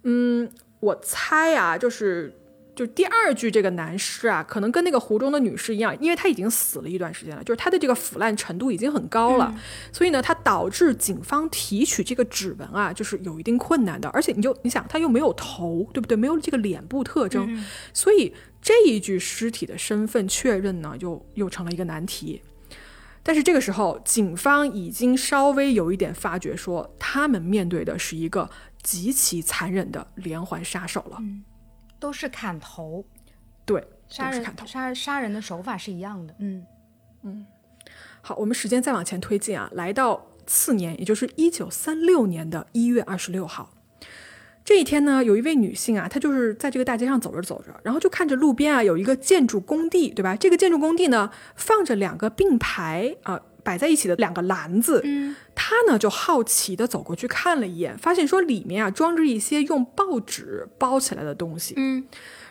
[0.05, 0.51] 嗯，
[0.81, 2.35] 我猜啊，就是
[2.75, 9.55] 就第二具这个男尸啊，可能跟那个湖中的女尸一样，因为他已经死了一段时间了，就是他的这个腐烂程度已经很高了，
[9.93, 14.09] 所以呢，它导致警方提取这个指纹啊，就是有一定困难的。
[14.09, 16.17] 而且你就你想，他又没有头，对不对？
[16.17, 22.43] 没有这个脸部特征，所以这一具尸体的身份确认呢，又又成了一个难题。
[23.23, 28.51] 但是这个时候，警方已经稍微有一点发觉，说他们面对的是一个
[28.83, 31.19] 极其残忍的连环杀手了。
[32.05, 33.03] 都是砍头，
[33.65, 34.67] 对，杀人砍头。
[34.67, 36.35] 杀杀人的手法是一样的。
[36.39, 37.47] 嗯，
[38.21, 43.71] 好，我们时间再往前推进啊，来到次年，也就是一九三六年的一月二十六号。
[44.63, 50.37] 这一天呢，有一位女性啊，她就是在这个大街上走着走着，然后就看着路边啊有一个建筑工地，对吧？
[50.37, 62.05] 这个建筑工地呢放着两个并排啊、摆在一起的两个篮子，嗯，她呢就好奇的走过去看了一眼，发现说里面啊装着一些用报纸包起来的东西，嗯，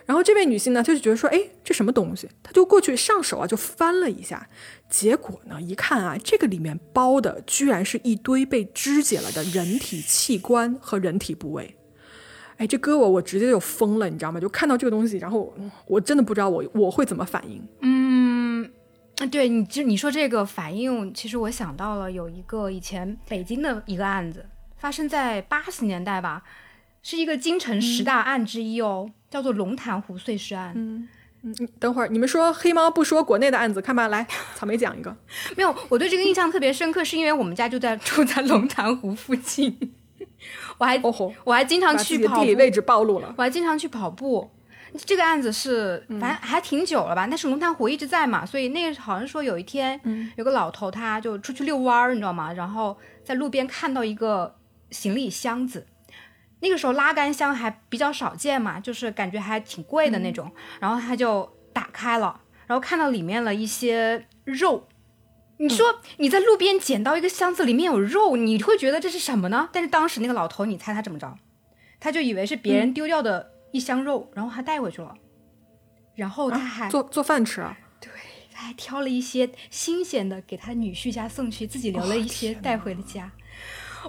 [0.06, 2.28] 然后这位女性呢，她就觉得说，哎，这什么东西？
[2.42, 4.50] 她就过去上手啊，就翻了一下，
[4.90, 11.78] 结果呢，一看啊，这个里面包的居然是一堆被肢解了的人体器官和人体部位。
[12.58, 14.40] 哎，这哥我，我直接就疯了，你知道吗？
[14.40, 17.60] 就看到这个东西，然后嗯我真的不知道我我会怎么反应。
[17.82, 18.03] 嗯，
[19.26, 24.46] 对你就你说这个反应，其实我想到了有一个以前北京的一个案子，
[24.78, 26.44] 发生在八十年代吧，
[27.02, 30.74] 是一个京城十大案之一哦，叫做龙潭湖碎尸案。
[30.76, 31.08] 嗯
[31.44, 35.16] 嗯，等会儿你们说黑猫不说国内的案子，看吧，来，草莓讲一个。
[35.58, 39.94] 没有，我对这个印象特别深刻，是因为我们家就在 住在龙潭湖附近，
[40.78, 41.02] 我还
[41.44, 43.34] 我还经常去跑步，地理位置暴露了。
[43.38, 44.50] 我还经常去跑步。
[44.98, 50.00] 这个案子是，反正还挺久了吧，但是龙潭湖一直在嘛，所以那个好像说有一天，
[50.36, 52.54] 有个老头他就出去遛弯儿，你知道吗？
[52.54, 54.56] 然后在路边看到一个
[54.92, 55.88] 行李箱子，
[56.60, 64.88] 那个时候拉杆箱还比较少见嘛，就是感觉还挺贵的那种，然后他就打开了，然后看到里面了一些肉。
[65.58, 69.70] 你说你在路边捡到一个箱子，里面有肉，你会觉得这是什么呢？
[69.72, 71.38] 但是当时那个老头，你猜他怎么着？
[72.00, 75.14] 他就以为是别人丢掉的一箱肉，然后他带回去了，
[76.16, 77.78] 然后他还、做做饭吃啊？
[78.54, 83.30] 他还挑了一些新鲜的给他女婿家送去，自己留了一些带回了家。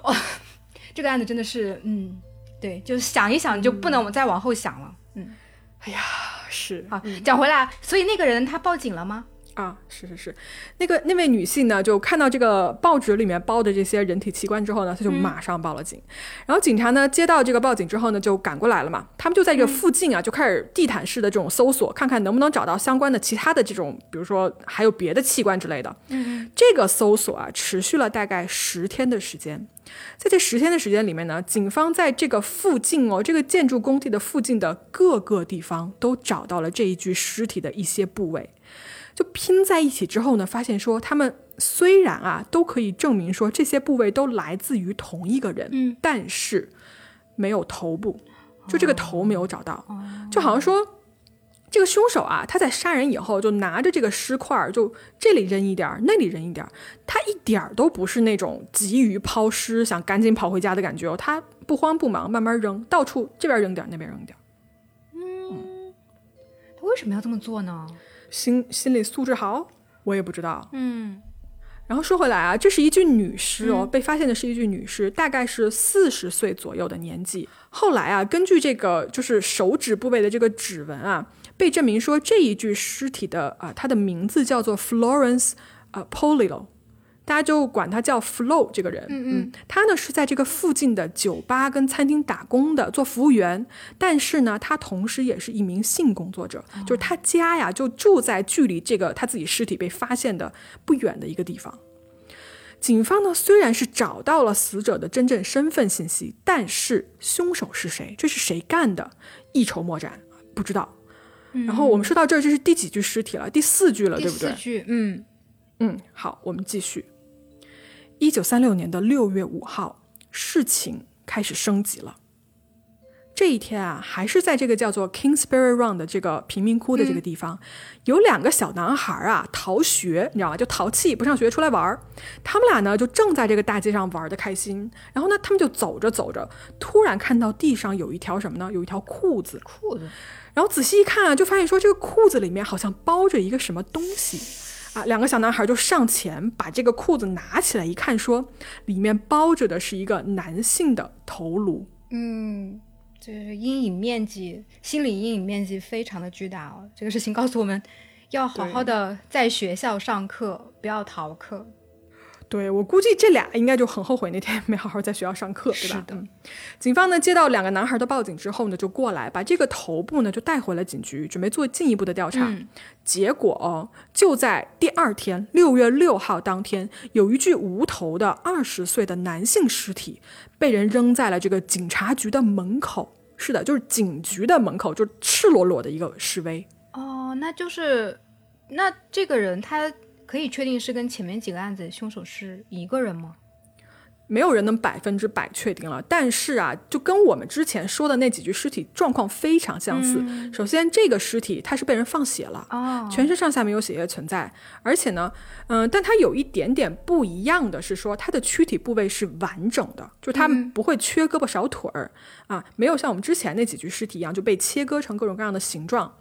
[0.03, 0.15] 哇、
[0.93, 2.21] 这个案子真的是，嗯，
[2.61, 4.95] 对，就是想一想就不能再往后想了。
[5.15, 5.33] 嗯，
[5.79, 5.99] 哎呀，
[6.47, 9.25] 是好，讲回来，所以那个人他报警了吗？
[9.55, 10.35] 啊，是是是，
[10.79, 16.01] 那个那位女性呢，就看到这个报纸里面包的这些人体器官之后呢，她就马上报了警。
[16.45, 19.07] 然后警察呢接到这个报警之后呢，就赶过来了嘛。
[19.17, 25.95] 他们就在这个附近啊，就开始地毯式的这种搜索，看看能不能找到相关的其他的这种，比如说还有别的器官之类的。
[26.09, 29.65] 嗯，这个搜索啊，持续了大概十天的时间。
[30.17, 38.49] 在这十天的时间里面呢，警方在这个附近哦，这个建筑工地的附近的各个地方都找到了这一具尸体的一些部位。
[39.15, 46.69] 就拼在一起之后呢，发现说他们虽然啊都可以证明说这些部位都来自于同一个人，嗯，但是
[47.37, 48.19] 没有头部，
[48.67, 49.85] 就这个头没有找到，
[50.29, 50.85] 就好像说
[51.71, 56.71] 这个凶手啊，他在杀人以后就拿着这个尸块儿，就这里扔一点儿，那里扔一点儿，
[57.07, 64.41] 他一点儿都不是那种急于抛尸想赶紧跑回家的感觉哦，他不慌不忙，慢慢扔，到处这边扔点儿，那边扔点儿。
[66.77, 67.87] 他为什么要这么做呢？
[68.35, 69.65] 心心理素质好，
[70.03, 70.69] 我也不知道。
[70.73, 71.21] 嗯
[71.87, 77.47] 然后说回来啊，这是一具女尸哦，被发现的是一具女尸，大概是四十岁左右的年纪。
[77.69, 85.51] 后来啊，根据这个就是手指部位的这个指纹啊，被证明说这一具尸体的啊、它的名字叫做 Florence
[85.91, 86.65] 呃 Polillo，
[87.25, 89.05] 大家就管他叫 Flo 这个人。
[89.09, 93.65] 嗯嗯，他呢是在这个附近的酒吧跟餐厅打工的，做服务员。
[93.97, 100.53] 但是呢，他同时也是一名性工作者，就是他家呀就住在距离这个他自己尸体被发现的
[100.85, 101.79] 不远的一个地方。
[102.79, 109.09] 警方呢虽然是找到了死者的真正身份信息，但是凶手是谁，这是谁干的，
[109.53, 110.21] 一筹莫展，
[110.53, 110.93] 不知道。
[111.51, 113.49] 然后我们说到这儿，这是第几具尸体了？
[113.49, 114.55] 第四具了，对不对四？
[114.57, 115.25] 具，嗯
[115.79, 117.05] 嗯，好，我们继续。
[118.19, 120.01] 一九三六年的六月五号，
[120.31, 122.17] 事情开始升级了。
[123.35, 127.59] 这一天啊，还是在这个叫做 Kingsbury Run 的这个贫民窟的这个地方，
[128.05, 130.55] 有两个小男孩啊逃学，你知道吗？
[130.55, 131.99] 就淘气不上学出来玩儿。
[132.45, 136.49] 他们俩呢就正在这个大街上玩的开心，然后呢他们就走着走着，
[136.79, 138.71] 突然看到地上有一条什么呢？
[138.71, 140.09] 有一条裤子，裤子，
[140.53, 144.39] 然后仔细一看啊，就发现说这个裤子里面好像包着一个什么东西
[144.95, 145.05] 啊。
[145.05, 148.49] 两个小男孩就上前把这个裤子拿起来一看，说
[148.85, 151.87] 里面包着的是一个男性的头颅。
[152.09, 152.79] 嗯，
[153.19, 156.89] 就是阴影面积，心理阴影面积非常的巨大哦。
[156.95, 157.81] 这个事情告诉我们，
[158.31, 161.67] 要好好的在学校上课，不要逃课。
[162.47, 166.05] 对我估计这俩应该就很后悔那天 没好好在学校上课，对吧？
[166.07, 166.23] 是的。
[166.79, 172.55] 警方呢接到两个男孩的报警之后呢，就过来把这个头部呢就带回了警局，准备做进一步的调查。
[173.03, 180.21] 结果哦，就在第二天六月六号当天，有一具无头的二十岁的男性尸体
[180.59, 183.11] 被人扔在了这个警察局的门口。
[183.37, 186.65] 是的，就是警局的门口，就是赤裸裸的一个示威。
[186.93, 188.17] 哦，那就是
[188.69, 189.91] 那这个人他。
[190.25, 193.35] 可以确定是跟前面几个案子凶手是一个人吗？
[194.27, 196.01] 没有人能百分之百确定了。
[196.09, 200.19] 但是啊，就跟我们之前说的那几具尸体状况非常相似。
[200.51, 204.51] 首先，这个尸体它是被人放血了，哦，全身上下没有血液存在。
[204.81, 205.31] 而且呢，
[205.67, 212.09] 嗯，但它有一点点不一样的是说，它的躯体部位是完整的，就它不会缺胳膊少腿儿
[212.47, 216.11] 啊，没有像我们之前那几具尸体一样就被切割成各种各样的形状。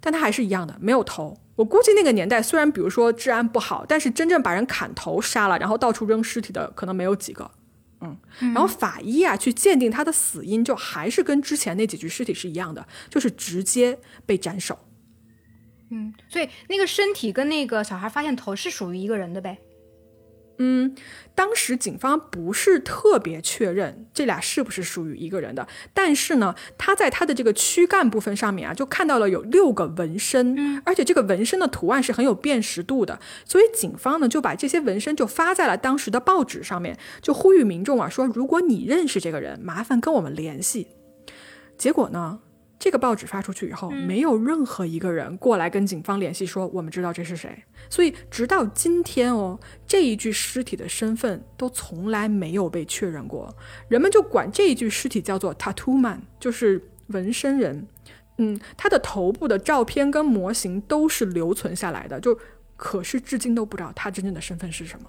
[0.00, 1.38] 但他还是一样的，没有头。
[1.56, 7.50] 我估计那个年代虽然比如说治安不好，但是真正把人砍头杀了，然后到处扔尸体的可能没有几个。
[8.00, 14.78] 嗯，然后法医啊去鉴定他的死因，就还是跟之前那几具尸体是一样的，就是直接被斩首。
[15.90, 19.58] 嗯，所以那个身体跟那个小孩发现头是属于一个人的呗。
[20.62, 20.94] 嗯，
[21.34, 40.88] 当时警方不是特别确认这俩是不是属于一个人的，但是呢，他在他的这个躯干部分上面啊，就看到了有六个纹身，而且这个纹身的图案是很有辨识度的，所以警方呢就把这些纹身就发在了当时的报纸上面，就呼吁民众啊说，如果你认识这个人，麻烦跟我们联系。
[41.78, 42.40] 结果呢？
[42.80, 53.54] 这个报纸发出去以后，没有任何一个人过来跟警方联系说我们知道这是谁，所以直到今天哦，这一具尸体的身份都从来没有被确认过。
[53.88, 57.86] 人们就管这一具尸体叫做 Tattoo Man，就是纹身人。
[58.38, 62.38] 嗯，他的头部的照片跟模型都是留存下来的，就
[62.78, 65.06] 可是至今都不知道他真正的身份是什么。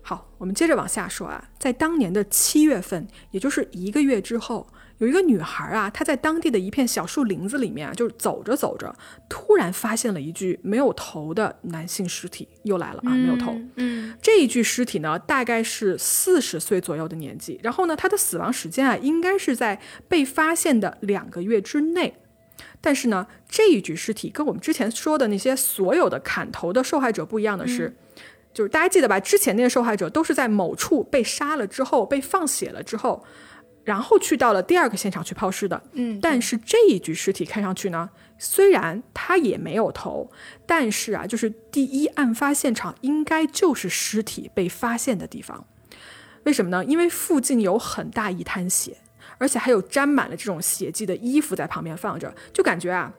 [0.00, 4.66] 好，我们接着往下说啊，在当年的七月份，也就是一个月之后。
[4.98, 8.94] 有一个女孩啊，她在当地的一片小树林子里面啊，就是走着走着，
[9.28, 13.52] 突然发现了一具没有头的男性尸体，又来了啊，没有头。
[13.76, 22.14] 嗯，这一具尸体呢，大概是四十岁左右的年纪，然后呢，他的死亡时间啊，应该是在被发现的两个月之内。
[22.80, 27.96] 但是呢，这一具尸体跟我们之前说的那些所有的砍头的受害者不一样的是，
[28.52, 29.18] 就是大家记得吧？
[29.18, 33.24] 之前那些受害者都是在某处被杀了之后，被放血了之后。
[33.84, 40.30] 然后去到了第二个现场去抛尸的，嗯，但是这一具尸体看上去呢，虽然他也没有头，
[40.64, 45.66] 但是啊，就是第一案发现场应该就是尸体被发现的地方，
[46.44, 46.84] 为什么呢？
[46.84, 48.96] 因为附近有很大一滩血，
[49.38, 53.12] 而且还有沾满了这种血迹的衣服在旁边放着，就感觉啊，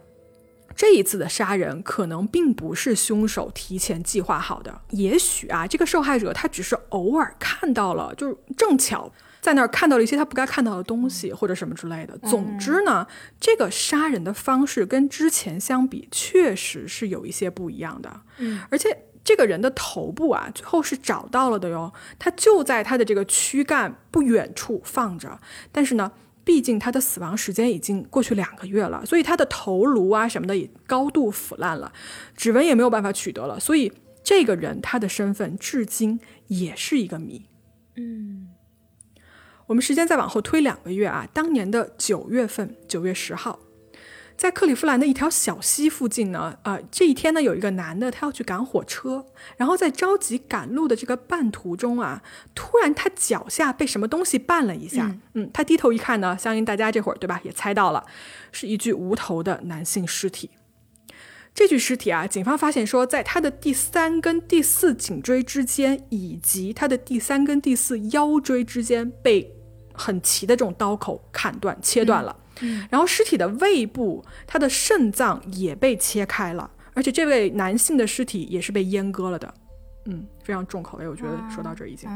[0.73, 9.11] 这一次的杀人可能并不是凶手提前计划好的，也许啊，这个受害者他只是偶尔看到了，就是正巧。
[9.43, 12.17] 在那儿看到了一些他不该看到的东西，或者什么之类的。
[12.19, 13.05] 总之呢，
[13.41, 18.21] 这个杀人的方式跟之前相比，确实是有一些不一样的。
[18.37, 25.37] 嗯，而且这个人的头部啊，最后是找到了的哟，他就在他的这个躯干不远处放着。
[25.73, 26.09] 但是呢，
[26.45, 31.91] 毕竟他的死亡时间已经过去两个月了，所以他的头颅啊什么的也高度腐烂了，
[32.37, 33.59] 指纹也没有办法取得了。
[33.59, 33.91] 所以
[34.23, 37.45] 这个人他的身份至今也是一个谜。
[37.97, 38.52] 嗯。
[39.73, 43.57] 我们时间再往后推两个月啊，当年的九月份，九月十号，
[44.37, 49.25] 在克利夫兰的一条小溪附近呢，啊，这一天呢，有一个男的，他要去赶火车，
[49.57, 52.21] 然后在着急赶路的这个半途中啊，
[52.53, 58.05] 突然他脚下被什么东西绊了一下，嗯，他低头一看呢，相信大家这会儿对吧，也猜到了，
[58.51, 60.51] 是一具无头的男性尸体。
[61.55, 69.55] 这具尸体啊，警方发现说，在他的第三跟第四颈椎之间，以及他的第三跟第四腰椎之间，被
[69.93, 72.35] 很齐的这种刀口砍断、切断了。
[72.61, 79.53] 嗯，然后尸体的胃部，他的肾脏也被切开了，而且这位男性的尸体也是被阉割了的。
[80.05, 81.07] 嗯，非常重口味。
[81.07, 82.09] 我觉得说到这儿已经，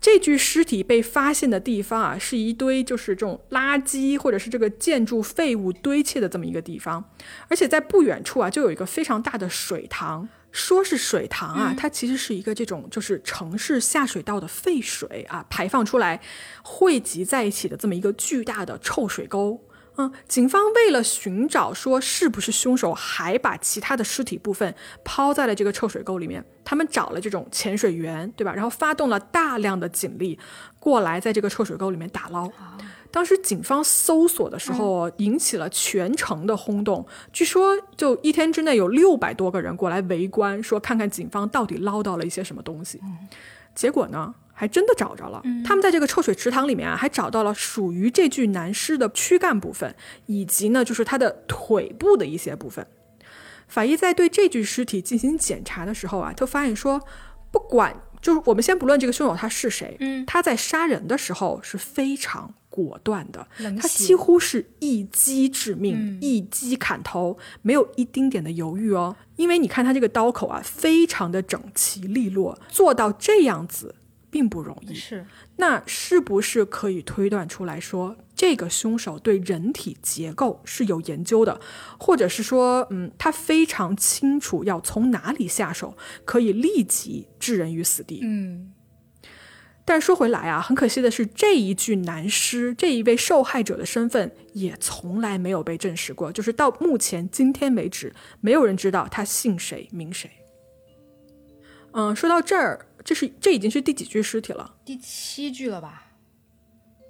[0.00, 7.04] 这具尸体被发现的地方啊，是一堆就是这种垃圾或者是这个建筑废物堆砌的这么一个地方，
[7.48, 10.26] 而且在不远处啊，就有一个非常大的水塘。
[10.56, 16.18] 说是水塘啊，它其实是一个这种就是城市下水道的废水啊排放出来
[16.62, 19.62] 汇集在一起的这么一个巨大的臭水沟。
[19.98, 24.74] 嗯，警方为了寻找说是不是凶手还把其他的尸体部分
[25.04, 28.52] 抛在了这个臭水沟里面，他们找了这种潜水员，对吧？
[28.54, 30.38] 然后发动了大量的警力
[30.80, 32.50] 过来，在这个臭水沟里面打捞。
[33.10, 37.06] 当时警方搜索的时候，引起了全城的轰动。
[37.32, 43.00] 据说，就一天之内有六百多个人过来围观，说看看警方到底捞到了一些什么东西。
[43.74, 45.42] 结果呢，还真的找着了。
[45.64, 49.94] 他们在这个臭水池塘里面啊，还找到了属于这具男尸的躯干部分，
[50.26, 52.86] 以及呢，就是他的腿部的一些部分。
[53.68, 57.00] 法医在对这具尸体进行检查的时候啊，就发现说，
[57.50, 58.00] 不管。
[58.26, 63.46] 就是我们先不论这个凶手他是谁，嗯，他在杀人的时候是非常果断的，
[63.80, 69.14] 他几乎是一击致命，嗯一击砍头，没有一丁点的犹豫哦。
[69.36, 73.94] 因为你看他这个刀口啊，非常的整齐利落，做到这样子
[74.28, 74.92] 并不容易。
[74.92, 75.24] 是
[75.58, 81.58] 那是不是可以推断出来说，这个凶手对人体结构是有研究的，
[81.98, 88.20] 或者是说，嗯，他非常清楚要从哪里下手，可以立即置人于死地。
[88.22, 88.72] 嗯
[89.88, 100.28] 但说回来啊，很可惜的是，这一具男尸，这一位受害者的身份也从来没有被证实过，就是到目前今天为止，没有人知道他姓谁名谁。
[101.92, 104.74] 嗯，说到这儿，这是这已经是第几具尸体了？
[104.84, 106.05] 第七具了吧？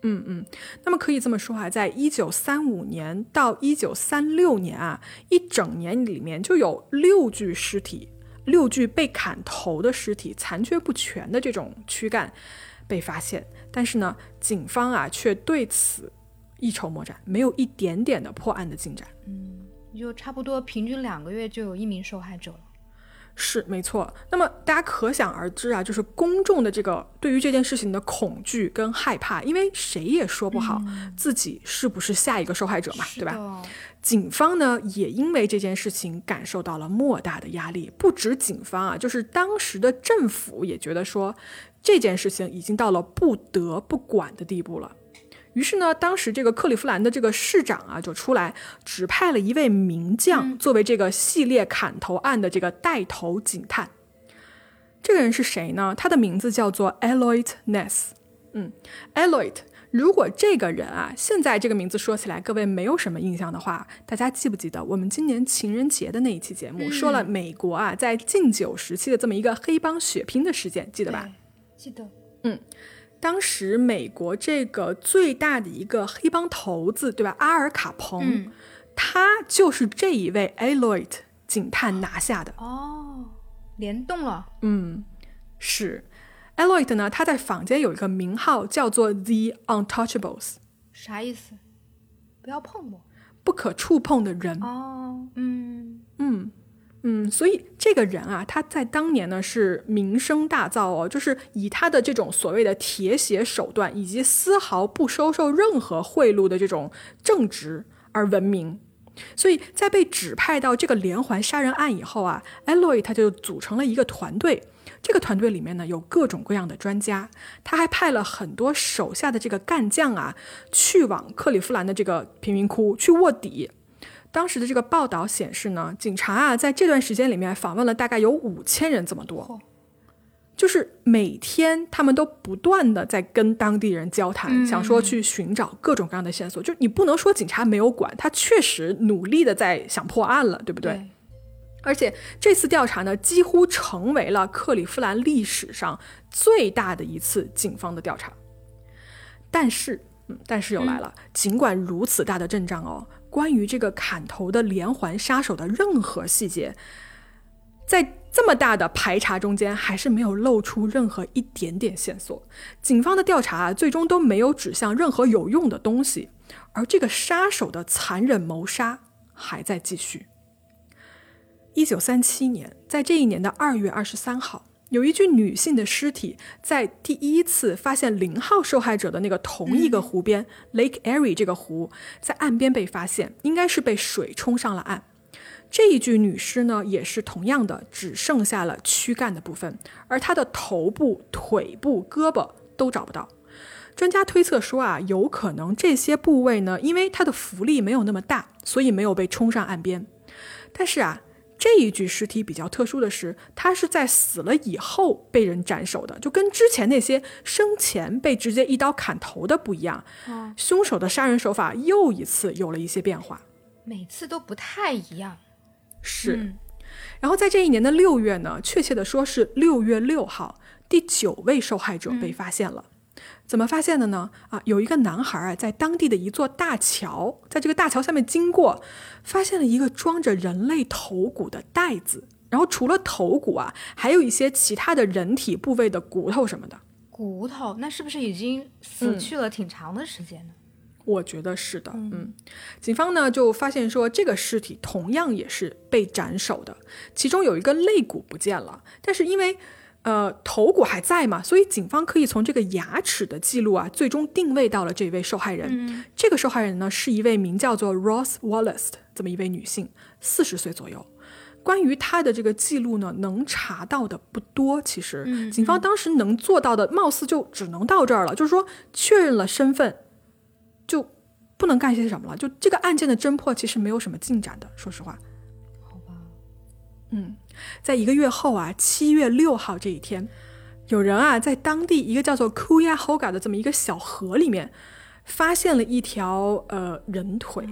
[0.09, 0.47] 嗯嗯，
[0.85, 5.01] 那么可以这么说啊，在一九三五年到一九三六年啊，
[5.31, 8.09] 一整年里面就有六具尸体，
[8.45, 12.33] 六具被砍头的尸体，残缺不全的这种躯干
[12.87, 16.13] 被发现，但是呢，警方啊却对此
[16.61, 19.09] 一筹莫展，没有一点点的破案的进展。
[19.27, 22.61] 嗯就差不多平均两个月就有一名受害者了。
[23.39, 30.81] 是没错，那么大家可想而知啊，就是公众的这个对于这件事情的恐惧跟害怕，因为谁也说不好
[31.17, 33.33] 自己是不是下一个受害者嘛，对吧？
[33.33, 33.63] 吧？
[34.01, 41.35] 警方呢也因为这件事情感受到了莫大的压力，不止警方啊，就是当时的政府也觉得说
[41.83, 44.97] 这件事情已经到了不得不管的地步了。
[45.57, 48.55] 于是呢，当时这个克利夫兰的这个市长啊就出来
[48.85, 53.89] 指派了一位名将作为这个系列砍头案的这个带头警探。
[55.03, 55.95] 这个人是谁呢？
[55.97, 58.11] 他的名字叫做 Eloit Ness。
[58.53, 58.71] 嗯
[59.15, 59.55] ，Eloit。
[59.91, 71.27] 如果这个人啊，现在这个名字说起来各位没有什么印象的话，大家记不记得我们今年情人节的那一期节目、说了美国啊在禁酒时期的这么一个黑帮血拼的事件，记得吧？
[71.79, 72.07] 记得。
[73.27, 77.35] 当时美国这个最大的一个黑帮头子，对吧？
[77.41, 78.53] 阿尔卡彭，嗯
[78.95, 81.11] 他就是这一位 Eloit
[81.49, 82.55] 警探拿下的。
[82.57, 83.25] 哦，
[83.79, 84.47] 联动了。
[84.63, 85.03] 嗯，
[85.59, 86.05] 是
[86.57, 90.59] Eloit 呢，他在坊间有一个名号叫做 The Untouchables，
[90.93, 91.55] 啥意思？
[92.41, 93.01] 不要碰我。
[93.43, 94.63] 不可触碰的人。
[94.63, 96.53] 哦，嗯，嗯
[97.09, 106.91] 嗯，所以这个人啊，他在当年呢是名声大噪哦，就是以他的这种所谓的铁血手段，以及丝毫不收受任何贿赂的这种
[107.23, 108.81] 正直而闻名。
[109.37, 114.65] 所以在被指派到这个连环杀人案以后啊，Eloy 他就组成了一个团队。
[115.01, 117.31] 这个团队里面呢有各种各样的专家，
[117.63, 120.35] 他还派了很多手下的这个干将啊，
[120.73, 123.71] 去往克利夫兰的这个贫民窟去卧底。
[124.37, 129.59] 当时的这个报道显示呢，警察啊在这段时间里面访问了大概有五千人这么多，
[130.55, 136.63] 就是每天他们都不断的在跟当地人交谈，想说去寻找各种各样的线索。
[136.63, 140.93] 就你不能说警察没有管，他确实努力的在想破案了，对不对？
[140.93, 141.11] 对，
[141.83, 145.99] 而且这次调查呢，几乎成为了克利夫兰历史上
[146.31, 148.31] 最大的一次警方的调查。
[149.51, 153.07] 但是，嗯，但是又来了，尽管如此大的阵仗哦，
[153.37, 156.75] 关于这个砍头的连环杀手的任何细节，
[157.87, 162.43] 在这么大的排查中间，还是没有露出任何一点点线索。
[162.81, 166.31] 警方的调查，最终都没有指向任何有用的东西，
[166.73, 169.01] 而这个杀手的残忍谋杀
[169.35, 170.29] 还在继续。
[171.75, 185.03] 一九三七年，在这一年的二月二十三号，有一具女性的尸体在第一次发现零号受害者的那个同一个湖边、Lake Erie 这个湖，在岸边被发现，应该是被水冲上了岸。
[185.69, 189.77] 这一具女尸呢，也是同样的，只剩下了躯干的部分，
[190.07, 193.29] 而她的头部、腿部、胳膊都找不到。
[193.97, 200.07] 专家推测说啊，有可能这些部位呢，因为它的浮力没有那么大，所以没有被冲上岸边。
[200.73, 201.23] 但是啊，
[201.59, 210.05] 这一具尸体比较特殊的是，它是在死了以后被人斩首的，就跟之前那些生前被直接一刀砍头的不一样。
[210.29, 213.41] 哦凶手的杀人手法又一次有了一些变化。
[213.85, 215.37] 每次都不太一样。
[216.03, 216.59] 是，嗯
[217.21, 222.85] 然后在这一年的六月呢，确切的说是六月六号，第九位受害者被发现了。
[223.47, 224.31] 怎么发现的呢？
[224.49, 228.83] 啊，有一个男孩啊，在当地的一座大桥，在这个大桥下面经过，
[229.23, 232.29] 发现了一个装着人类头骨的袋子。
[232.49, 236.79] 然后除了头骨啊，还有一些其他的人体部位的骨头什么的。
[237.11, 240.55] 骨头，那是不是已经死去了挺长的时间呢？
[241.05, 242.35] 我觉得是的，嗯。
[242.81, 246.77] 警方呢就发现说，这个尸体同样也是被斩首的，
[247.15, 249.57] 其中有一个肋骨不见了，但是因为
[250.07, 256.05] 呃头骨还在嘛，所以警方可以从这个牙齿的记录啊，最终定位到了这位受害人。
[256.15, 259.91] 这个受害人呢是一位名叫做 Ross Wallace 的这么一位女性，
[260.21, 261.05] 四十岁左右。
[261.65, 264.81] 关于她的这个记录呢，能查到的不多。
[264.81, 268.33] 其实，警方当时能做到的，貌似就只能到这儿了。
[268.37, 269.97] 就是说，确认了身份，
[270.87, 271.05] 就
[271.57, 272.37] 不能干些什么了。
[272.37, 274.71] 就这个案件的侦破，其实没有什么进展的。
[274.77, 275.19] 说实话，
[275.83, 276.15] 好吧。
[277.11, 277.35] 嗯，
[277.83, 280.29] 在一个月后啊，七月六号这一天，
[280.89, 284.73] 有人啊，在当地一个叫做 Cuyahoga 的这么一个小河里面，
[285.25, 287.67] 发现了一条呃人腿。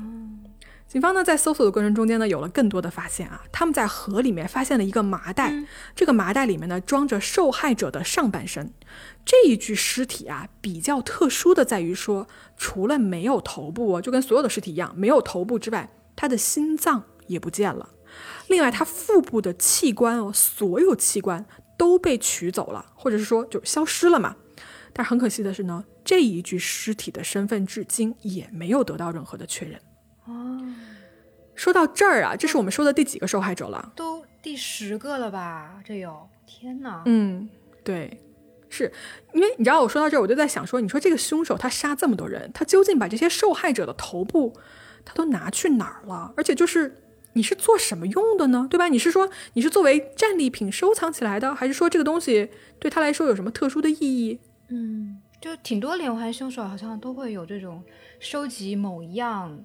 [0.87, 3.43] 警方呢，在搜索的过程中间呢，有了更多的发现啊。
[3.51, 5.53] 他们在河里面发现了一个麻袋，
[5.97, 8.73] 这个麻袋里面呢，装着受害者的上半身。
[9.25, 17.89] 这一具尸体啊，比较特殊的在于说，除了没有头部，哦就跟所有的尸体一样，没有头部之外，他的心脏也不见了。
[18.49, 21.45] 另外，他腹部的器官哦，所有器官
[21.77, 24.37] 都被取走了，或者是说就消失了嘛。
[24.93, 29.81] 但很可惜的是呢，这一具尸体的身份至今也没有得到任何的确认。
[30.27, 30.63] 哦，
[31.55, 33.93] 说到这儿啊，这是我们说的第几个受害者了？
[33.97, 35.81] 都第十个了吧？
[35.85, 37.03] 这有天哪！
[37.07, 37.49] 嗯，
[37.83, 38.21] 对，
[38.69, 38.93] 是
[39.33, 44.55] 因为你知道，我说到这儿，我就在想说，你说这个凶手他杀这么多人，他究竟把这些受害者的头部
[45.05, 46.33] 他都拿去哪儿了？
[46.37, 47.04] 而且就是
[47.35, 48.67] 你是做什么用的呢？
[48.69, 48.89] 对吧？
[48.89, 54.41] 你是说你是作为战利品收藏起来的，还是说这个东西对他来说有什么特殊的意义？
[54.69, 57.83] 嗯，就挺多连环凶手好像都会有这种
[58.19, 59.65] 收集某一样。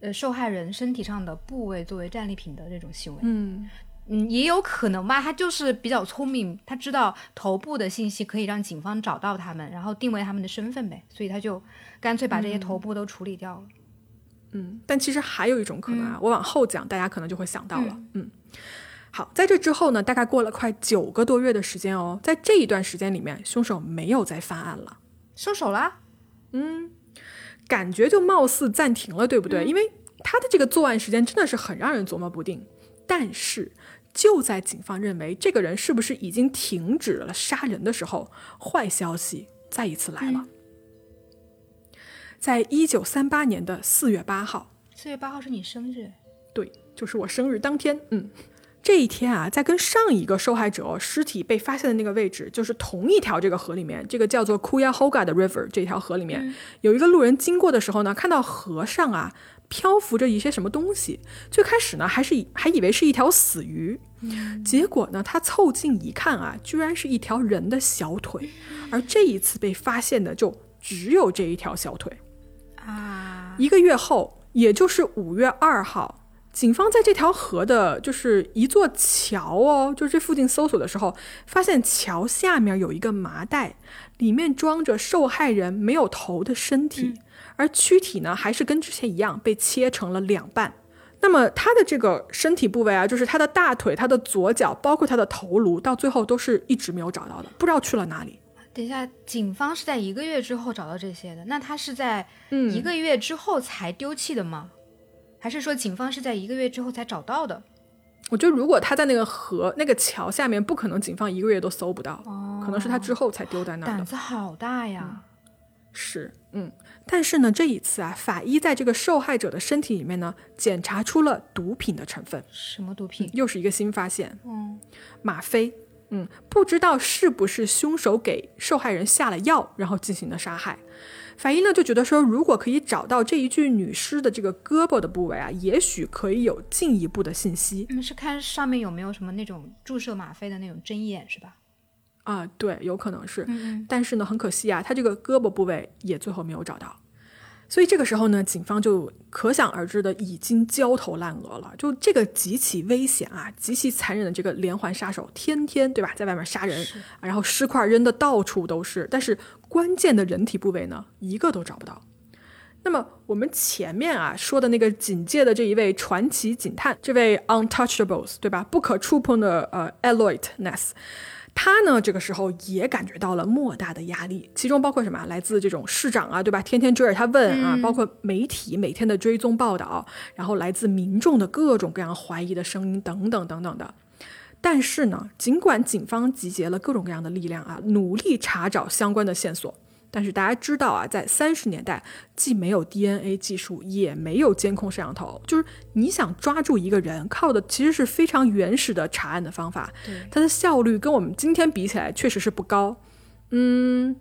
[0.00, 3.70] 呃，受害人身体上的部位作为战利品的这种行为，嗯
[4.08, 5.22] 嗯，也有可能吧。
[5.22, 11.62] 他就是比较聪明，他知道头部的信息可以让警方找到他们，然后定位他们的身份呗，所以他就
[12.00, 13.62] 干脆把这些头部都处理掉了。
[13.68, 13.81] 嗯，
[14.86, 18.00] 但其实还有一种可能啊，我往后讲，大家可能就会想到了。
[18.14, 18.30] 嗯，
[19.10, 24.98] 好，在这之后呢，大概过了快九个多月的时间哦，在这一段时间里面，凶手没有再犯案了，
[25.34, 25.94] 收手了。
[26.52, 26.90] 嗯。
[27.68, 29.64] 感觉就貌似暂停了，对不对？
[29.64, 32.66] 因为他的这个作案时间真的是很让人琢磨不定。
[33.06, 33.72] 但是
[34.12, 40.44] 就在警方认为这个人是不是已经停止了杀人的时候，坏消息再一次来了。
[42.42, 46.10] 在一九三八年的四月八号，四月八号是你生日？
[46.52, 48.00] 对，就是我生日当天。
[48.10, 48.28] 嗯。
[48.82, 59.32] 这一天啊，在跟上一个受害者尸体被发现的那个位置，就是同一条这个河里面，这个叫做 Cuyahoga 的 River 这条河里面，有一个路人经过的时候呢，看到河上啊
[59.68, 61.20] 漂浮着一些什么东西。
[61.48, 64.00] 最开始呢，还是以还以为是一条死鱼，
[64.64, 68.50] 结果呢，他凑近一看啊，居然是一条人的小腿。
[68.90, 72.12] 而这一次被发现的就只有这一条小腿
[72.86, 73.54] 啊。
[73.58, 76.18] 一个月后，也就是五月二号。
[76.52, 81.16] 警方在这条河的，就是一座桥哦，就是这附近搜索的时候，
[81.46, 83.76] 发现桥下面有一个麻袋，
[84.18, 87.14] 里面装着受害人没有头的身体，
[87.56, 90.74] 而躯体呢，还是跟之前一样被切成了两半。
[91.22, 98.38] 那么他的这个身体部位啊，就是他的大腿、他的左脚，包括他的头颅，到最后都是一直没有找到的，不知道去了哪里。
[98.74, 104.70] 等一下，警方是在一个月之后找到这些的，那他是在一个月之后才丢弃的吗？
[105.38, 107.62] 还是说警方是在一个月之后才找到的？
[108.30, 112.22] 我觉得如果他在那个河、那个桥下面，不可能警方一个月都搜不到，
[112.64, 113.96] 可能是他之后才丢在那儿的。
[113.98, 115.22] 胆子好大呀！
[115.92, 116.72] 是，嗯。
[117.06, 122.42] 但是呢，这一次啊，法医在这个受害者的身体里面呢，检查出了毒品的成分。
[122.50, 123.28] 什么毒品？
[123.34, 124.38] 又是一个新发现。
[124.46, 124.80] 嗯，
[125.20, 125.74] 吗啡。
[126.14, 130.78] 嗯，不知道是不是凶手给受害人下了药，然后进行的杀害。
[131.38, 137.86] 法医呢就觉得说，如果可以找到这一具女尸的这个胳膊的部位啊，也许可以有进一步的信息。
[137.88, 141.56] 你们是看上面有没有什么那种注射吗啡的那种针眼是吧？
[142.24, 143.46] 啊，对，有可能是。
[143.88, 146.94] 但是呢，很可惜啊，他这个胳膊部位也最后没有找到。
[147.72, 151.72] 所以这个时候呢，警方就可想而知的已经焦头烂额了。
[151.78, 156.86] 就这个极其危险啊、极其残忍的这个连环杀手，天天对吧，在外面杀人，
[157.22, 159.38] 然后尸块扔的到处都是，但是
[159.70, 162.02] 关键的人体部位呢，一个都找不到。
[162.82, 170.90] 那么我们前面啊说的那个警界的这一位传奇警探，这位 Untouchables 对吧，不可触碰的呃 Eloit Ness。
[171.54, 175.24] 他呢，这个时候也感觉到了莫大的压力，其中包括什么？
[175.26, 176.60] 来自这种市长啊，对吧？
[176.62, 183.94] 天天追着他问啊，包括媒体每天的追踪报道，然后来自民众的各种各样怀疑的声音等等等等的。
[184.60, 189.74] 但是呢，尽管警方集结了各种各样的力量啊，努力查找相关的线索。
[190.12, 192.02] 但是大家知道啊，在三十年代，
[192.36, 199.90] 既没有 DNA 技术，也没有监控摄像头，就是你想抓住一个人，靠的其实是非常原始的查案的方法。
[200.30, 203.00] 它的效率跟我们今天比起来，确实是不高。
[203.52, 204.14] 嗯，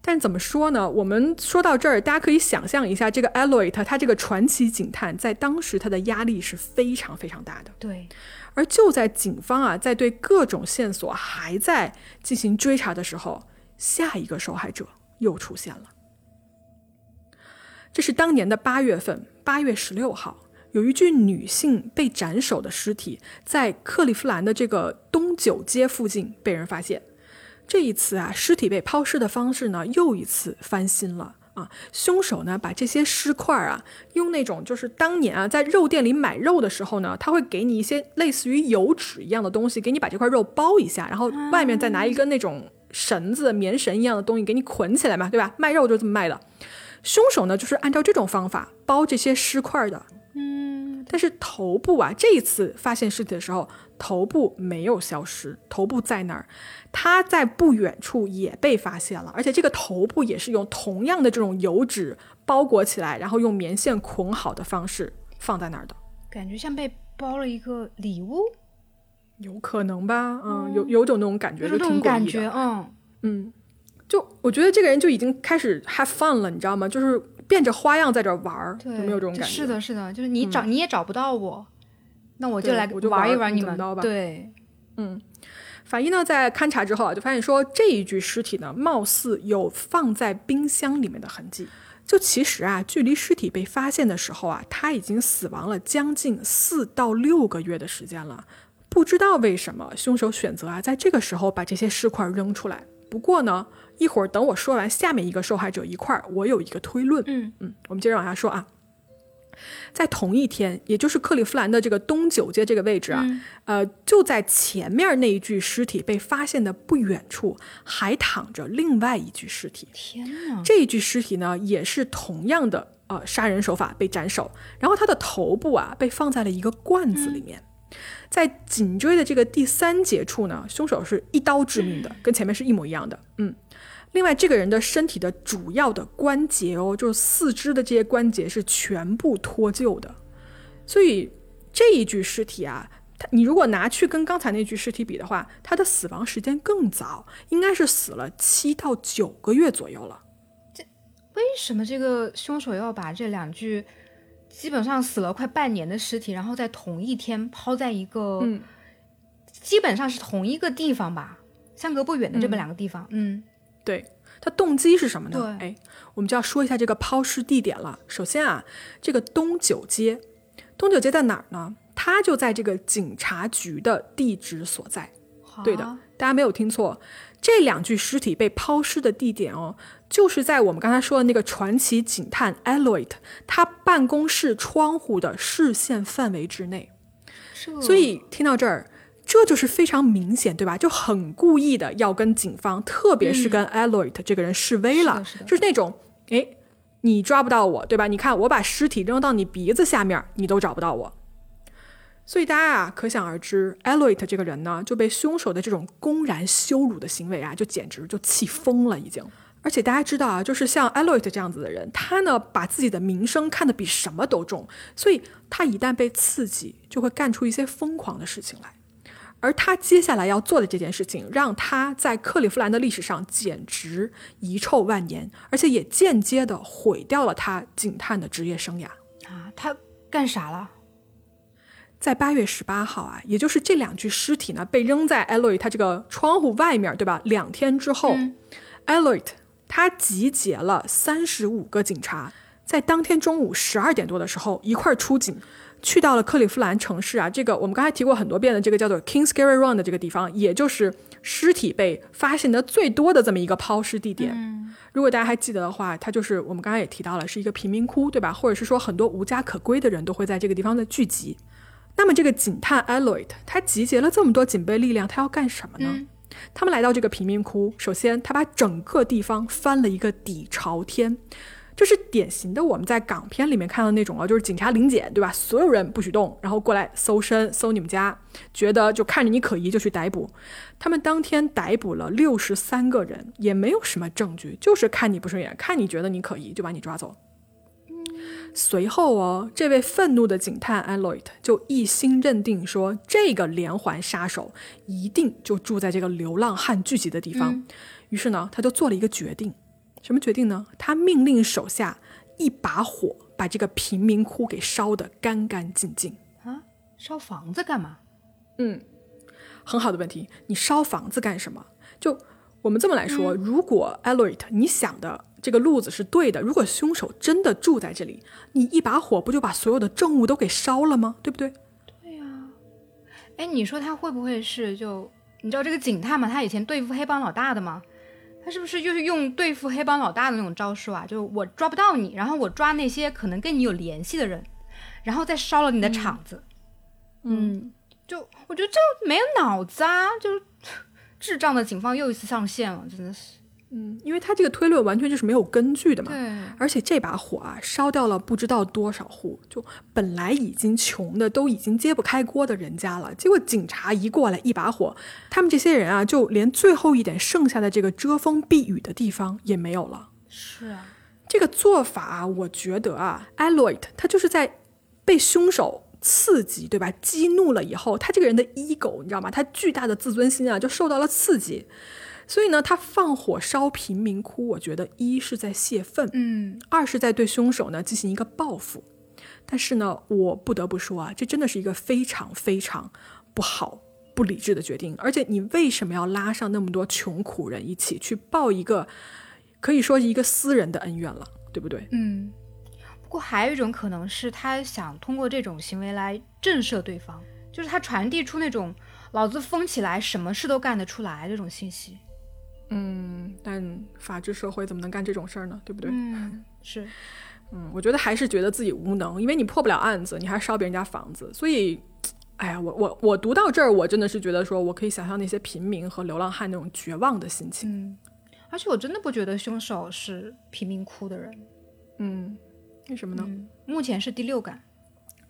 [0.00, 0.88] 但怎么说呢？
[0.88, 7.72] 我们说到这儿，大家可以想象一下，这个 Eloy 他这个传奇警探，在当时他的压力是非常非常大的。
[7.80, 8.08] 对。
[8.54, 11.92] 而就在警方啊，在对各种线索还在
[12.22, 13.42] 进行追查的时候，
[13.76, 14.86] 下一个受害者。
[15.20, 15.84] 又出现了。
[17.92, 20.36] 这是当年的八月份，八月十六号，
[20.72, 27.02] 有一具女性被斩首的尸体在克利夫兰的这个东九街附近被人发现。
[27.66, 31.68] 这一次啊，尸体被抛尸的方式呢，又一次翻新了啊！
[31.92, 42.70] 凶手呢，把这些尸块啊，用那种就是当年啊，在肉店里买肉的时候呢，他会给你一些类似于油纸一样的东西，给你把这块肉包一下，然后外面再拿一根那种。
[42.90, 45.54] 绳子、棉绳一样的东西给你捆起来嘛，对吧？
[45.56, 46.40] 卖肉就这么卖的。
[47.02, 50.04] 凶手呢，就是按照这种方法包这些尸块的。
[50.34, 53.68] 嗯，但是头部啊，这一次发现尸体的时候，
[53.98, 56.46] 头部没有消失，头部在那儿。
[56.92, 65.96] 他在不远处也被发现了，而且这个头部也是用同样的这种油纸包裹起来，然后用棉线捆好的方式放在那儿的。
[66.30, 68.42] 感觉像被包了一个礼物。
[69.40, 72.86] 有可能吧，嗯，有有种那种感觉，就挺感觉，嗯
[73.22, 73.52] 嗯，
[74.08, 76.88] 就我觉得这个人就已经开始 have fun 了，你知道吗？
[76.88, 77.18] 就是
[77.48, 79.46] 变着花样在这玩儿，有没有这种感觉？
[79.46, 81.66] 是的，是的，就是你找你也找不到我，
[82.38, 84.52] 那我就来我就玩一玩你们，对，
[84.96, 85.20] 嗯。
[85.82, 91.66] 法医呢在勘察之后啊，就发现说这一具尸体呢，貌似有放在冰箱里面的痕迹。
[92.06, 98.44] 就其实啊，距离尸体被发现的时候啊，他已经死亡了将近四到六个月的时间了。
[98.90, 102.84] 不知道为什么凶手选择啊，在这个时候把这些尸块扔出来。
[103.08, 103.66] 不过呢，
[103.98, 107.24] 一会儿等我说完下面一个受害者一块儿，我有一个推论。
[107.26, 108.66] 嗯嗯，我们接着往下说啊。
[109.92, 113.26] 在同一天，也就是克利夫兰的这个东九街这个位置啊，
[113.64, 119.88] 呃，就在前面那一具尸体被发现的不远处，还躺着另外一具尸体。
[119.92, 120.62] 天哪！
[120.64, 127.62] 这一具尸体呢，也是同样的呃杀人手法被斩首，然后他的头部啊被放在了一个罐子里面。
[128.30, 133.18] 在颈椎的这个第三节处呢，凶手是一刀致命的，跟前面是一模一样的。
[133.38, 133.52] 嗯，
[134.12, 140.14] 另外这个人的身体的主要的关节哦，就是四肢的这些关节是全部脱臼的，
[140.86, 141.28] 所以
[141.72, 150.22] 这一具尸体啊，他你如果拿去跟刚才那具尸体比的话，他的死亡时间更早，应该是死了七到九个月左右了。
[150.72, 150.84] 这
[151.34, 153.84] 为什么这个凶手要把这两具？
[154.60, 158.46] 基本上死了快半年的尸体，然后在同一天抛在一个，
[159.50, 161.38] 基本上是同一个地方吧，
[161.74, 163.06] 相隔不远的这么两个地方。
[163.08, 163.42] 嗯，
[163.82, 164.04] 对，
[164.38, 165.56] 他动机是什么呢？
[165.58, 165.74] 哎，
[166.12, 167.98] 我们就要说一下这个抛尸地点了。
[168.06, 168.62] 首先啊，
[169.00, 170.20] 这个东九街，
[170.76, 171.74] 东九街在哪儿呢？
[171.94, 175.10] 它就在这个警察局的地址所在。
[175.64, 175.84] 对的，
[176.18, 177.00] 大家没有听错，
[177.40, 179.76] 这两具尸体被抛尸的地点哦。
[180.08, 183.06] 就是在我们刚才说的那个传奇警探 Eloy
[183.46, 186.90] 他办公室窗户的视线范围之内，
[187.80, 188.90] 所以听到这儿，
[189.24, 190.76] 这就是非常明显，对吧？
[190.76, 195.94] 就很故意的要跟警方，特别是跟 Eloy 这个人示威了，就是那种，
[196.30, 196.44] 哎，
[197.02, 198.08] 你抓不到我，对吧？
[198.08, 201.12] 你看我把尸体扔到你鼻子下面，你都找不到我。
[202.30, 209.20] 所以大家啊，可想而知，Eloy 这个人呢，就被凶手的这种公然羞辱的行为啊，就简直就气疯了，已经。
[209.62, 215.20] 而且大家知道啊，就是像 Eloy 这样子的人，他呢把自己的名声看得比什么都重，所以
[215.50, 218.76] 他一旦被刺激，就会干出一些疯狂的事情来。
[219.40, 228.86] 而他接下来要做的这件事情，让他在克利夫兰的历史上简直遗臭万年，而且也间接的毁掉了他警探的职业生涯
[229.26, 229.50] 啊！
[229.56, 229.76] 他
[230.08, 230.70] 干啥了？
[232.00, 237.20] 在八月十八号啊，也就是这两具尸体呢被扔在 Eloy 他这个窗户外面，对吧？
[237.24, 238.16] 两天之后
[238.86, 239.22] ，Eloy。
[239.72, 242.32] 他集结了三十五个警察，
[242.64, 245.36] 在当天中午十二点多的时候一块儿出警，
[245.80, 247.30] 去到了克利夫兰城市啊。
[247.30, 250.92] 这个我们刚才提过很多遍的这个叫做 Kings Gary Run 的这个地方，也就是
[251.22, 254.36] 尸体被发现的最多的这么一个抛尸地点。
[254.92, 258.32] 如果大家还记得的话，它就是我们刚才也提到了，是一个贫民窟，对吧？
[258.32, 261.36] 或者是说很多无家可归的人都会在这个地方的聚集。
[261.96, 266.06] 那么这个警探 Eloy 他集结了这么多警备力量，他要干什么呢？
[266.54, 271.18] 他们来到这个贫民窟，首先他把整个地方翻了一个底朝天，
[271.76, 275.32] 这是典型的我们在港片里面看到那种啊，就是警察临检，对吧？
[275.32, 278.16] 所有人不许动，然后过来搜身，搜你们家，
[278.54, 280.30] 觉得就看着你可疑就去逮捕。
[280.78, 287.14] 他们当天逮捕了六十三个人，也没有什么证据，就是看你不顺眼，看你觉得你可疑就把你抓走。
[288.54, 294.52] 随后哦，这位愤怒的警探 aloyt 就一心认定说，这个连环杀手
[294.86, 297.64] 一定就住在这个流浪汉聚集的地方。
[298.08, 299.54] 于是呢，他就做了一个决定，
[300.02, 300.66] 什么决定呢？
[300.78, 301.98] 他命令手下
[302.38, 306.16] 一把火把这个贫民窟给烧得干干净净。
[306.42, 306.62] 啊，
[306.98, 307.98] 烧房子干嘛？
[308.58, 308.80] 嗯，
[309.64, 310.28] 很好的问题。
[310.48, 311.66] 你烧房子干什么？
[312.00, 312.18] 就
[312.62, 315.24] 我们这么来说，如果 aloyt 你想的。
[315.42, 316.40] 这个路子是对的。
[316.40, 318.22] 如果凶手真的住在这里，
[318.52, 321.16] 你一把火不就把所有的证物都给烧了吗？
[321.22, 321.52] 对不对？
[322.02, 322.24] 对呀。
[323.36, 325.10] 哎，你说他会不会是就
[325.42, 326.28] 你知道这个警探嘛？
[326.28, 327.82] 他以前对付黑帮老大的吗？
[328.44, 331.04] 他是不是就是用对付黑帮老大的那种招数啊？
[331.06, 334.42] 就我抓不到你，然后我抓那些可能跟你有联系的人，
[335.04, 336.42] 然后再烧了你的场子。
[337.22, 337.70] 嗯，
[338.06, 340.06] 就我觉得这没有脑子啊！
[340.18, 340.30] 就
[341.18, 343.39] 智障的警方又一次上线了，真的是。
[343.72, 346.10] 嗯，因为他这个推论完全就是没有根据的嘛。
[346.10, 346.30] 对。
[346.58, 353.14] 而且这把火啊，烧掉了不知道多少户，就本来已经穷的都已经揭不开锅的人家了。
[353.14, 354.94] 结果警察一过来，一把火，
[355.30, 360.08] 他们这些人啊，就连最后一点剩下的这个遮风避雨的地方也没有了。
[360.28, 360.86] 是啊，
[361.28, 364.58] 这个做法，我觉得啊，Aloyd 他就是在
[365.04, 366.92] 被凶手刺激，对吧？
[367.00, 369.30] 激怒了以后，他这个人的 ego，你知道吗？
[369.30, 371.66] 他巨大的自尊心啊，就受到了刺激。
[372.30, 378.84] 所以呢，他放火烧贫民窟，我觉得一是在泄愤，嗯，二是在对凶手呢进行一个报复。
[379.44, 382.92] 但是呢，我不得不说啊，这真的是一个非常非常
[383.34, 383.82] 不好、
[384.14, 384.94] 不理智的决定。
[384.98, 388.86] 而且，你为什么要拉上那么多穷苦人一起去报一个
[389.58, 391.88] 可以说一个私人的恩怨了，对不对？
[391.90, 392.30] 嗯。
[393.02, 397.20] 不过还有一种可能是他想通过这种行为来震慑对方，
[397.52, 398.72] 就是他传递出那种
[399.10, 401.98] 老子疯起来什么事都干得出来这种信息。
[402.70, 405.60] 嗯，但法治社会怎么能干这种事儿呢？
[405.64, 405.90] 对不对？
[405.92, 406.86] 嗯，是，
[407.52, 411.80] 嗯，我觉得还是觉得自己无能，因为你破不了案子，你还烧别人家房子，所以，
[412.36, 417.68] 哎呀，我我我读到这儿，我真的是觉得说，我可以想象那些平民和流浪汉那种绝望的心情。
[417.70, 417.98] 嗯，
[418.50, 421.32] 而且我真的不觉得凶手是贫民窟的人。
[421.98, 422.36] 嗯，
[422.88, 423.28] 为什么呢？
[423.66, 424.62] 目前是第六感。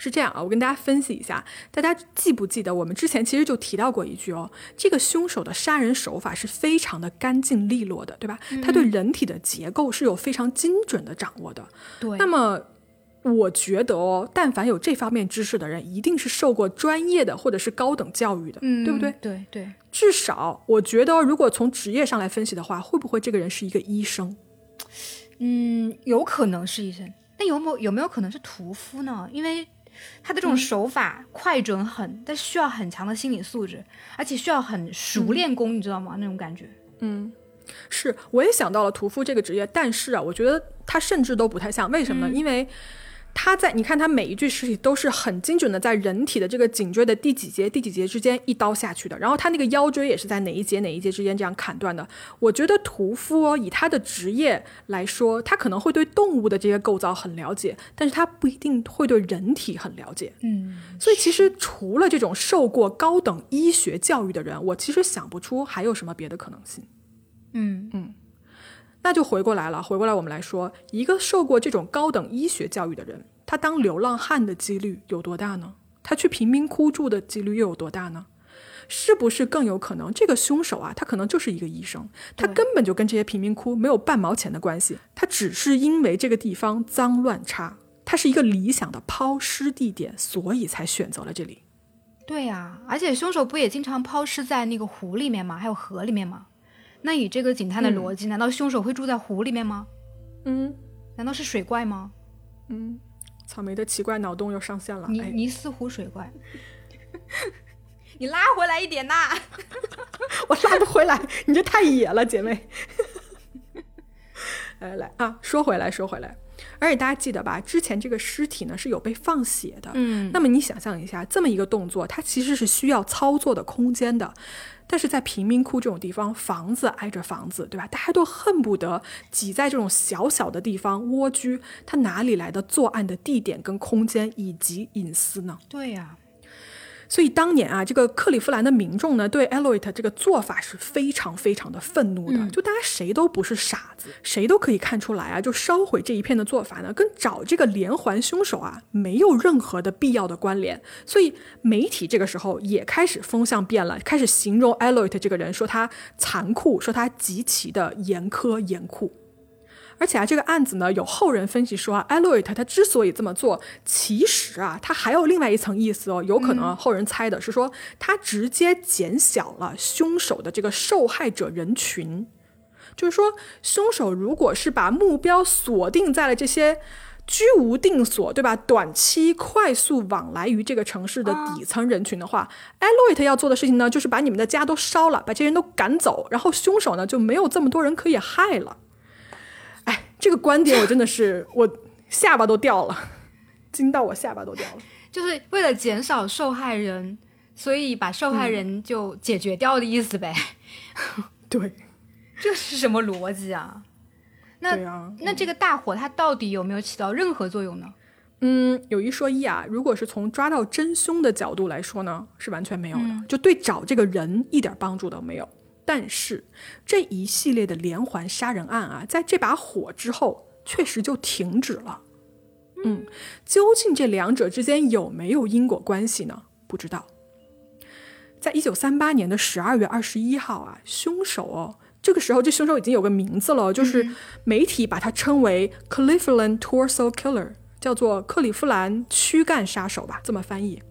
[0.02, 8.38] 是这样啊，我跟大家分析一下，大家记不记得我们之前其实就提到过一句哦，这个凶手的杀人手法是非常的干净利落的，对吧？
[8.64, 11.68] 他对人体的结构是有非常精准的掌握的。
[12.00, 12.16] 对。
[12.16, 12.58] 那么，
[13.22, 19.14] 我觉得哦，但凡有这方面知识的人，一定是受过专业的或者是高等教育的，对不对？
[19.20, 19.70] 对对。
[19.92, 24.34] 至少，我觉得如果从职业上来分析的话，会不会这个人是一个医生？
[25.40, 27.12] 嗯，有可能是医生。
[27.38, 29.28] 那有没有没有可能是屠夫呢？
[29.32, 29.66] 因为
[30.22, 33.84] 他的这种手法快准狠，但需要很强的心理素质，
[34.16, 36.16] 而且需要很熟练功，你知道吗？
[36.18, 36.68] 那种感觉。
[37.00, 37.32] 嗯，
[37.88, 42.34] 是，我也想到了屠夫这个职业，但是啊，我觉得他甚至都不太像，为什么呢？
[42.34, 42.66] 因为。
[43.32, 49.18] 他在你看，他每一具尸体都是很精准的，在人体的这个颈椎的第几节、第几节之间一刀下去的。
[49.18, 52.06] 然后他那个腰椎也是在哪一节、哪一节之间这样砍断的。
[52.38, 60.32] 我觉得屠夫哦，以他的职业来说，他可能会对动物的这些构造很了解，但是他不一定会对人体很了解。
[60.42, 66.84] 嗯，所以其实除了这种受过高等医学教育的人，我其实想不出还有什么别的可能性。
[67.52, 68.14] 嗯嗯。
[69.02, 75.74] 那就回过来了，回过来我们来说，一个受过这种高等医学教育的人，他当流浪汉的几率有多大呢？
[76.02, 78.26] 他去贫民窟住的几率又有多大呢？
[78.88, 91.62] 是不是更有可能，这个凶手啊，他可能就是一个医生，他根本就跟这些贫民窟没有半毛钱的关系，他只是因为这个地方脏乱差，他是一个理想的抛尸地点，所以才选择了这里。
[92.26, 95.56] 对呀，而且凶手不也经常抛尸在那个湖里面吗？
[95.56, 96.46] 还有河里面吗？
[97.02, 99.86] 那以这个警探的逻辑，难道凶手会住在湖里面吗？
[100.44, 100.74] 嗯，
[101.16, 102.10] 难道是水怪吗？
[102.68, 102.98] 嗯，
[103.46, 105.08] 草莓的奇怪脑洞又上线了。
[105.08, 106.30] 尼尼斯湖水怪，
[108.18, 109.14] 你拉回来一点呐！
[110.48, 112.68] 我拉不回来，你这太野了，姐妹。
[114.80, 116.36] 来来啊，说回来，说回来。
[116.78, 119.90] 而且大家记得吧，之前这个尸体呢是有被放血的。
[119.94, 124.32] 嗯，那么你想象一下，这么一个动作，它其实是需要操作的空间的。
[124.90, 127.86] 但是在贫民窟这种地方，房子挨着房子，对吧？
[127.86, 135.56] 大家都恨不得挤在这种小小的地方蜗居，他哪里来的作案的地点跟空间以及隐私呢？
[135.68, 136.16] 对呀。
[137.10, 142.48] 所以当年啊，这个克利夫兰的民众呢，对 Eloit 这个做法是非常非常的愤怒的。
[142.50, 150.80] 就大家谁都不是傻子，谁都可以看出来啊，就烧毁这一片的做法呢，跟找这个连环凶手啊没有任何的必要的关联。
[151.04, 159.12] 所以媒体这个时候也开始风向变了，开始形容 Eloit 这个人，说他残酷，说他极其的严苛严酷。
[160.00, 166.22] 而且啊，这个案子呢，有后人分析说啊 e l o i t 他之所以这么做，其实啊，他还有另外一层意思哦。
[166.22, 172.26] 有可能后人猜的是说，他直接减小了凶手的这个受害者人群，
[172.96, 176.78] 就是说，凶手如果是把目标锁定在了这些
[177.26, 178.56] 居无定所，对吧？
[178.56, 182.48] 短期快速往来于这个城市的底层人群的话
[182.80, 188.78] e l o i t 要做的事情呢，就是把你们的家都烧了，把这些人都赶走，然后凶手呢就没有这么多人可以害了。
[190.18, 191.68] 这个观点我真的是 我
[192.08, 192.96] 下巴都掉了，
[193.72, 194.82] 惊到我下巴都掉了。
[195.10, 197.18] 就是为了减少受害人，
[197.54, 200.34] 所以把受害人就解决掉的意思呗。
[201.48, 201.74] 对，
[202.40, 203.82] 这是什么逻辑啊？
[204.60, 204.76] 那
[205.20, 207.86] 那这个大火它到底有没有起到任何作用呢？
[208.42, 215.48] 嗯，有一说一啊，如果是从抓到真凶的角度来说呢，是完全没有的，就对找这个人一点帮助都没有。
[215.84, 216.44] 但是
[216.86, 222.02] 这一系列的连环杀人案啊，在这把火之后确实就停止了。
[222.84, 223.04] 嗯，
[223.44, 226.44] 究竟这两者之间有没有因果关系呢？
[226.66, 227.06] 不知道。
[228.40, 234.08] 在一九三八年的十二月二十一号啊，凶手哦，这个时候这凶手已经有个名字了，就是
[234.44, 240.82] 媒体把它称为 Cleveland Torso Killer，叫做克利夫兰躯干杀手吧，这么翻译。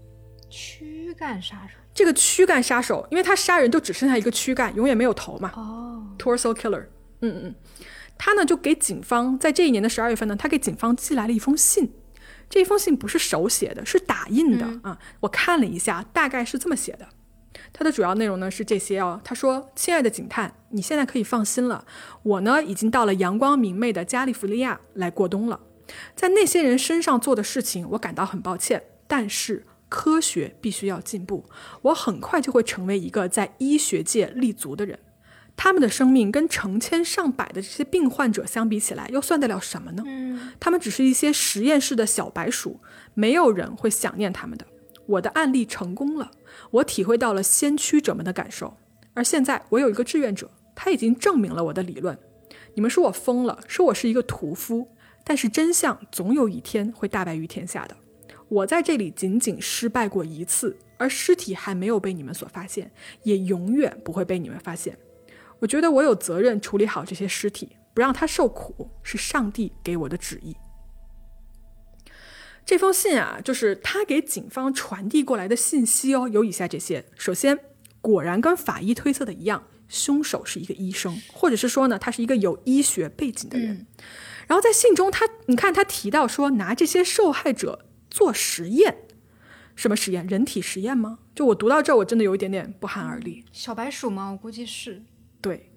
[0.47, 1.78] 躯干杀手。
[1.99, 5.51] 这个躯干杀手，因为他杀人就只剩下一个躯干，永远没有头嘛。
[5.53, 6.85] 哦，torso killer。
[7.19, 7.55] 嗯嗯嗯，
[8.17, 11.91] 他呢就给警方在这一年的十二月份呢，他给警方寄来了一封信。
[12.49, 14.97] 这封信不是手写的，是打印的啊。
[15.19, 17.05] 我看了一下，大概是这么写的。
[17.73, 19.19] 它的主要内容呢是这些哦。
[19.25, 21.83] 他说：“亲爱的警探，你现在可以放心了，
[22.23, 25.59] 我呢已经到了阳光明媚的加利福尼亚来过冬了。
[26.15, 31.45] 在那些人身上做的事情，我感到很抱歉，但是。”科学必须要进步，
[31.81, 34.97] 我很快就会成为一个在医学界立足的人。
[35.57, 40.03] 他们的生命跟成千上百的这些病患者相比起来，又算得了什么呢？
[40.05, 42.79] 嗯，他们只是一些实验室的小白鼠，
[43.13, 44.65] 没有人会想念他们的。
[45.05, 46.31] 我的案例成功了，
[46.71, 48.77] 我体会到了先驱者们的感受。
[49.13, 52.17] 而现在，我有一个志愿者，他已经证明了我的理论。
[52.75, 54.87] 你们说我疯了，说我是一个屠夫，
[55.25, 57.97] 但是真相总有一天会大白于天下的。
[58.49, 62.91] 我在这里仅仅失败过一次，而尸体还没有被你们所发现，
[63.23, 64.97] 也永远不会被你们发现。
[65.59, 70.55] 我觉得我有责任处理好这些尸体，不让他受苦，是上帝给我的旨意。
[72.65, 77.59] 这封信啊，就是他给警方传递过来的信息哦，有以下这些：首先，
[78.01, 83.85] 果然跟法医推测的一样，凶手是一个医生，或者是说呢，他是一个有医学背景的人。
[84.47, 87.85] 然后在信中，他你看他提到说，拿这些受害者。
[88.09, 88.97] 做实验，
[89.75, 90.25] 什么实验？
[90.27, 91.19] 人体实验吗？
[91.35, 93.45] 就我读到这儿，我真的有一点点不寒而栗。
[93.51, 94.31] 小白鼠吗？
[94.31, 95.03] 我估计是。
[95.41, 95.71] 对，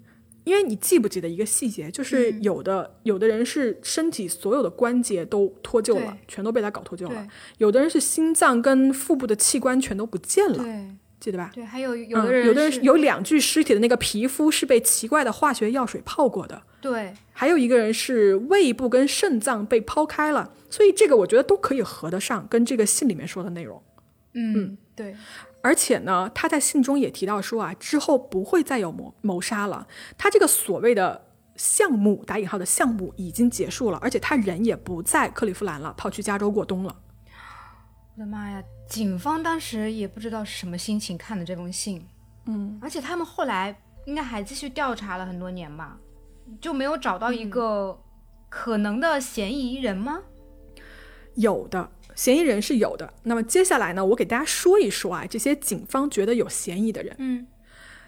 [0.45, 7.28] 因为你记不记得一个细节，就是有的有的人是身体所有的关节都脱臼了，全都被他搞脱臼了；
[7.59, 10.64] 有的人是心脏跟腹部的器官全都不见了。
[10.64, 10.97] 对。
[11.23, 11.53] 记得吧？
[11.55, 16.61] 对，还有有的人，有的人有两具尸体的那个皮肤是被奇怪的化学药水泡过的。
[16.81, 23.81] 对，还有一个人是胃部跟肾脏被剖开了，所以这个我觉得都可以合得上跟这个信里面说的内容。
[24.33, 25.14] 嗯，对。
[25.62, 29.87] 而且呢，他在信中也提到说啊，之后不会再有谋谋杀了。
[30.18, 36.97] 他这个所谓的项目打引号的项目已经结束了，而且他人也不在克利夫兰了，跑去加州过冬了。
[38.16, 38.61] 我的妈呀！
[38.93, 42.07] 警方当时也不知道是什么心情看的这封信，
[42.45, 43.74] 嗯，而且他们后来
[44.05, 45.99] 应该还继续调查了很多年吧，
[46.61, 47.99] 就没有找到一个
[48.51, 50.20] 可能的嫌疑人吗？
[51.36, 53.14] 有的，嫌疑人是有的。
[53.22, 57.16] 那么接下来呢，我给大家说一说啊，这些警方觉得有嫌疑的人。
[57.16, 57.47] 嗯，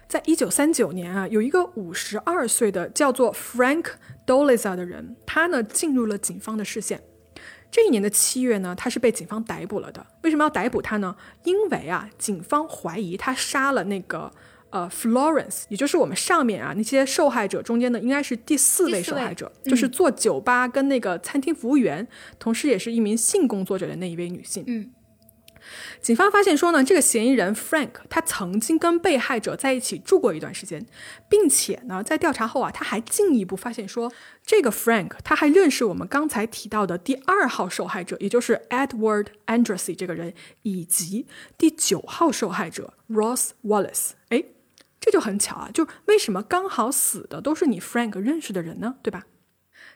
[0.07, 3.93] 在一九三九年啊，有一个五十二岁的叫做 Frank
[4.27, 7.01] Doliza 的人，他呢进入了警方的视线。
[7.75, 10.07] 这一年的七月呢，他是被警方逮捕了的。
[10.21, 11.13] 为什么要逮捕他呢？
[11.43, 14.31] 因为啊，警方怀疑他杀了那个
[14.69, 22.07] 呃 Florence，也就是我们上面啊那些受害者中间的应该是第四位受害者，就是做酒吧跟那个餐厅服务员，
[22.39, 24.63] 同时也是一名性工作者的那一位女性。
[24.67, 24.89] 嗯，
[26.01, 30.85] 警方发现说呢，这个嫌疑人 Frank 他曾经跟被害者在一起住过一段时间，
[31.29, 34.11] 并且呢，在调查后啊，他还进一步发现说，
[34.45, 44.11] 这个 Frank 他还认识我们刚才提到的第二号受害者，也就是 Edward Andrassy 这个人，以及第九号受害者 Ross Wallace。
[44.29, 44.43] 哎，
[44.99, 48.95] 这就很巧啊，就为什么刚好死的都是你 Frank 认识的人呢？
[49.01, 49.25] 对吧？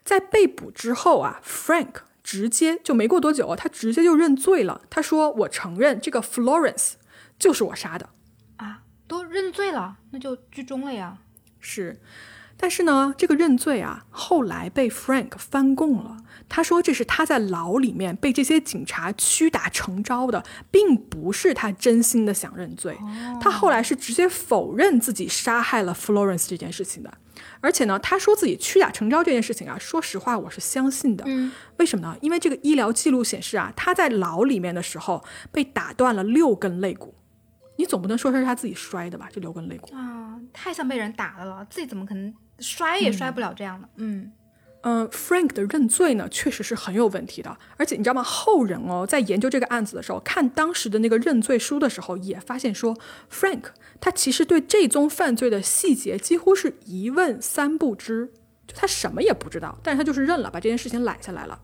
[0.04, 2.09] 在被捕之后啊，Frank。
[2.30, 4.82] 直接就没过多久，他直接就认罪了。
[4.88, 6.92] 他说：“我承认这个 Florence
[7.40, 8.10] 就是我杀的。”
[8.58, 11.18] 啊，都认罪了，那就居中了呀。
[11.60, 12.00] 是，
[12.56, 16.18] 但是呢，这个认罪啊，后来被 Frank 翻供了。
[16.50, 22.98] 他说这是他在牢里面被这些警察屈打成招的，并不是他真心的想认罪。
[23.40, 27.14] 他后来是直接否认自己杀害了 Florence 这件事情的。
[27.62, 31.24] 而且呢，他说自己屈打成招这件事情啊，说实话我是相信的。
[31.28, 32.18] 嗯，为什么呢？
[32.22, 37.14] 因为这个医疗记录显示啊，他在牢里面的时候被打断了六根肋骨。
[37.78, 39.30] 你总不能说是他自己摔的吧？
[39.32, 43.88] 这六根肋骨啊，太像被人打的了，自己怎么可能摔也摔不了这样的？
[43.98, 44.24] 嗯。
[44.24, 44.32] 嗯
[44.82, 47.58] ，Frank 的认罪呢，确实是很有问题的。
[47.78, 48.24] 而且你知道吗？
[48.24, 52.96] 后人哦，在研究这个案子的时候，看当时的那个认罪书的时候，也发现说
[53.32, 53.64] ，Frank
[54.00, 58.32] 他其实对这宗犯罪的细节几乎是一问三不知，
[58.68, 61.60] 就他什么也不知道，但是他就是认了，把这件事情揽下来了。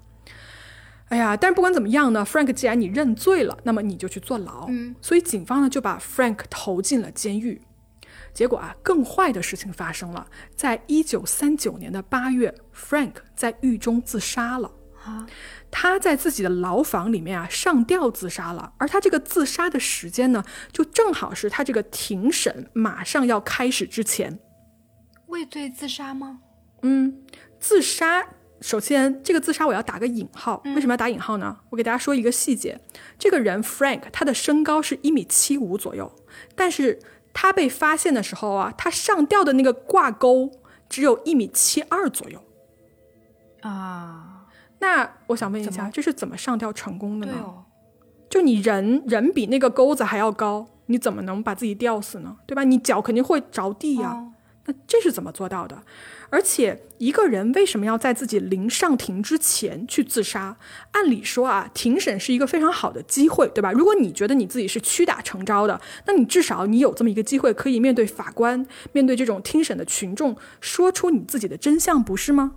[1.08, 4.66] 哎呀，但是不管怎么样呢，Frank 既然你认罪了，那么你就去坐牢。
[4.70, 7.62] 嗯，所以警方呢就把 Frank 投进了监狱。
[8.36, 10.28] 结果啊，更坏的事情发生了。
[10.56, 14.70] 在一九三九年的八月，Frank 在狱中自杀了。
[15.06, 15.26] 啊，
[15.72, 18.74] 他在自己的牢房里面啊上吊自杀了。
[18.78, 24.38] 而他这个自杀的时间呢，就正好是他这个庭审马上要开始之前。
[25.28, 26.42] 畏罪自杀吗？
[26.82, 27.24] 嗯，
[27.58, 28.28] 自杀。
[28.62, 30.62] 首先，这个自杀我要打个引号。
[30.66, 31.58] 为什么要打引号呢？
[31.70, 32.82] 我给大家说一个细节：
[33.20, 36.14] 这个人 Frank 他的身高是一米七五左右，
[36.54, 37.00] 但是。
[37.36, 40.50] 他被发现的时候啊，他上吊的那个挂钩
[40.88, 42.42] 只有一米七二左右，
[43.62, 44.48] 啊，
[44.80, 47.34] 那我想问一下，这是怎么上吊成功的呢？
[47.44, 47.66] 哦，
[48.30, 52.38] 就你人人比那个钩子还要高，你怎么能把自己吊死呢？
[52.48, 52.64] 对吧？
[52.64, 54.32] 你脚肯定会着地呀。
[54.68, 55.84] 那这是怎么做到的？
[56.36, 60.58] 而且一个人为什么要在自己临上庭之前去自杀？
[60.92, 63.72] 按理说啊，庭审是一个非常好的机会，对吧？
[63.72, 72.52] 如果你觉得你自己是屈打成招的，那你至少你有这么一个机会，可以面对法官，面对这种听审的群众，说出你自己的真相，不是吗？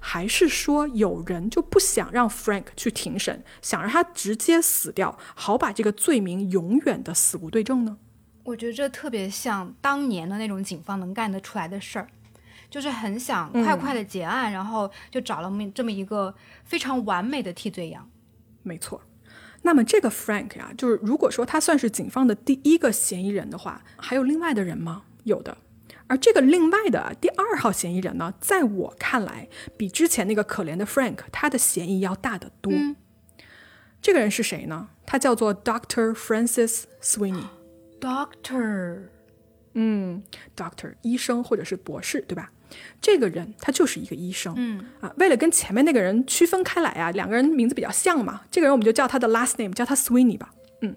[0.00, 7.96] 还是说有人就不想让 Frank 去庭审，想让他直接死掉，好把这个罪名永远的死无对证呢？
[8.42, 12.08] 我觉得这特别像当年的那种警方能干得出来的事儿，
[12.70, 18.08] 就是很想快快的结案，然后就找了这么一个非常完美的替罪羊。
[18.62, 19.02] 没错。
[19.62, 25.02] 那么这个 Frank 呀，就是如果说他算是警方的第一个嫌疑人的话，还有另外的人吗？
[25.24, 25.58] 有的。
[26.06, 32.72] 而这个另外的第二号嫌疑人呢，在我看来，比之前那个可怜的 Frank 他的嫌疑要大得多。
[34.00, 34.88] 这个人是谁呢？
[35.04, 37.44] 他叫做 Doctor Francis Sweeney。
[38.00, 39.02] Doctor，
[39.74, 40.22] 嗯
[40.56, 42.50] ，Doctor，医生或者是博士，对吧？
[43.00, 50.52] 这个人他就是一个医生，嗯啊，为了跟前面那个人区分开来啊，两个人名字比较像嘛，这个人我们就叫他的 last name，叫他 Sweeney 吧。
[50.82, 50.94] 嗯，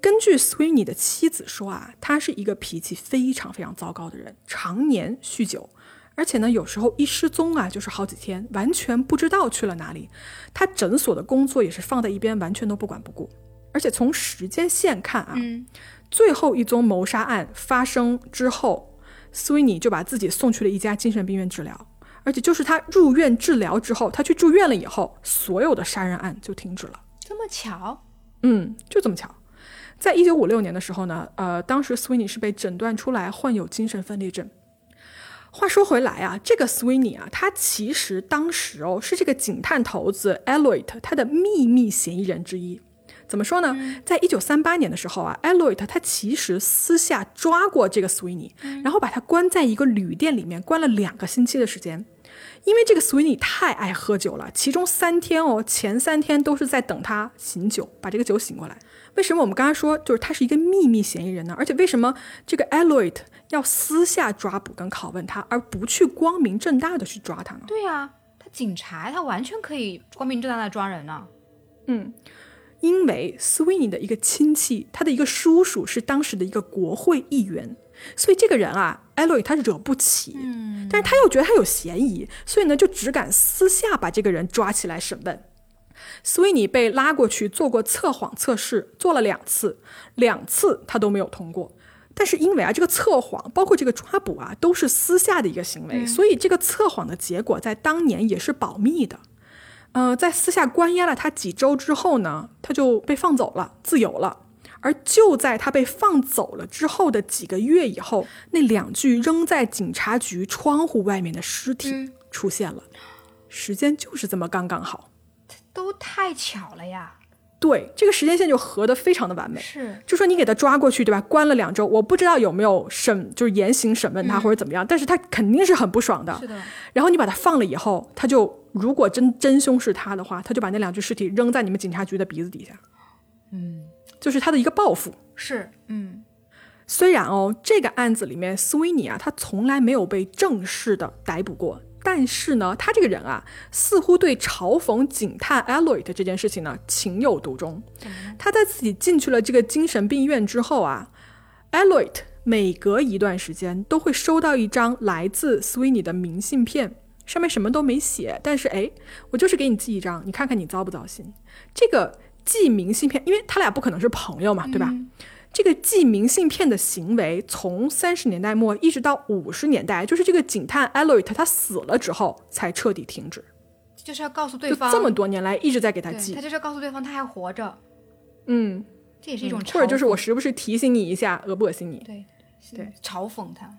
[0.00, 5.68] 根据 Sweeney 的妻子说啊，他是一个脾气非常非常糟糕的人，常年酗酒，
[6.14, 10.08] 而且呢，有时候一失踪啊，就是好几天，完全不知道去了哪里。
[10.52, 13.28] 他诊所的工作也是放在一边，完全都不管不顾。
[13.72, 15.34] 而且从时间线看啊。
[16.08, 18.95] 最后一宗谋杀案发生之后
[19.36, 21.86] ，Sweeney 就把自己送去了一家精神病院治疗，
[22.24, 27.00] 而且就是他入院治疗之后，他去住院了以后，所有的杀人案就停止了。
[27.20, 28.02] 这么巧？
[28.42, 29.32] 嗯，就这么巧。
[29.98, 34.48] 在一九五六年的时候呢，呃，当时 Sweeney 是被诊断出来患有精神分裂症。
[35.50, 42.80] 话说回来啊，这个 Sweeney 啊，他其实当时哦是这个警探头子 Elliot 他的秘密嫌疑人之一。
[43.28, 43.76] 怎么说呢？
[44.04, 48.50] 在一九三八年的时候啊，Elliot 他其实私下抓过这个 Sweeney，
[48.84, 52.04] 然后把他关在一个旅店里面，关了两个星期的时间。
[52.64, 58.76] 因为这个 Sweeney 太爱喝酒了，其中三天哦，前三天都是在等他醒酒，把这个酒醒过来。
[59.14, 61.54] 为什么我们刚才说就是他是一个秘密嫌疑人呢？
[61.56, 62.12] 而且为什么
[62.46, 63.16] 这个 Elliot
[63.50, 67.62] 要私下抓捕跟拷问他，而不去光明正大的去抓他呢？
[67.66, 71.26] 对呀，他警察，他完全可以光明正大的抓人呢。
[71.86, 72.12] 嗯。
[72.80, 77.76] 因为 Sweeney 的一个亲戚，他的一个叔叔是当时的一个国会议员，
[78.16, 80.36] 所以这个人啊 e l o y 他惹不起，
[80.90, 85.42] 但是他又觉得他有嫌疑，所以呢就只敢私下把这个人抓起来审问。
[86.22, 89.78] 斯威尼被拉过去做过测谎测试，做了两次，
[90.14, 91.72] 两次他都没有通过。
[92.14, 99.18] 但是因为啊，这个测谎包括这个抓捕啊，都是私下的一个行为，所以这个测谎的结果在当年也是保密的。
[99.96, 104.40] 呃，在私下关押了他几周之后呢，他就被放走了，自由了。
[104.80, 112.82] 而就在他被放走了之后的几个月以后，那两具扔在警察局窗户外面的尸体出现了，
[113.48, 115.08] 时间就是这么刚刚好，
[115.72, 117.14] 都太巧了呀！
[117.58, 119.58] 对，这个时间线就合得非常的完美。
[119.60, 121.20] 是，就说你给他抓过去，对吧？
[121.22, 126.36] 关了两周，我不知道有没有审，就是严刑审问他或者怎么样，但是他肯定是很不爽的。
[126.38, 126.54] 是的。
[126.92, 132.78] 然后你把他放了以后，他就如果真真凶是他的话，他就把那两具尸体扔在你们警察局的鼻子底下。
[133.52, 133.84] 嗯，
[134.20, 135.14] 就是他的一个报复。
[135.34, 136.22] 是，嗯。
[136.86, 141.80] 虽然哦，这个案子里面，斯威尼啊，他从来没有被正式的逮捕过。
[142.08, 147.82] 但是呢，他这个人啊，似乎对嘲讽警探 Aloyd 这件事情呢情有独钟。
[148.38, 151.10] 他在自己进去了这个精神病院之后啊
[151.72, 152.12] ，Aloyd
[152.44, 156.94] 每隔一段时间都会收到一张来自 Sweeney 的明信片，
[157.26, 158.88] 上面什么都没写，但是哎，
[159.30, 161.34] 我就是给你寄一张，你看看你糟不糟心？
[161.74, 164.94] 这个寄明信片，因为他俩不可能是朋友嘛，对吧？
[165.56, 173.42] 这个寄明信片的行为，从三十年代末一直到五十年代，就是这个警探 Aloyd 他死了之后才彻底停止。
[173.96, 177.78] 就是要告诉对方，这么多年来一直在给他寄，他就是要告诉对方他还活着。
[178.44, 178.84] 嗯，
[179.18, 182.02] 这也是一种，或者就是我时不时提醒你一下，恶不恶心你？
[182.04, 182.26] 对
[182.74, 183.78] 对，嘲讽他。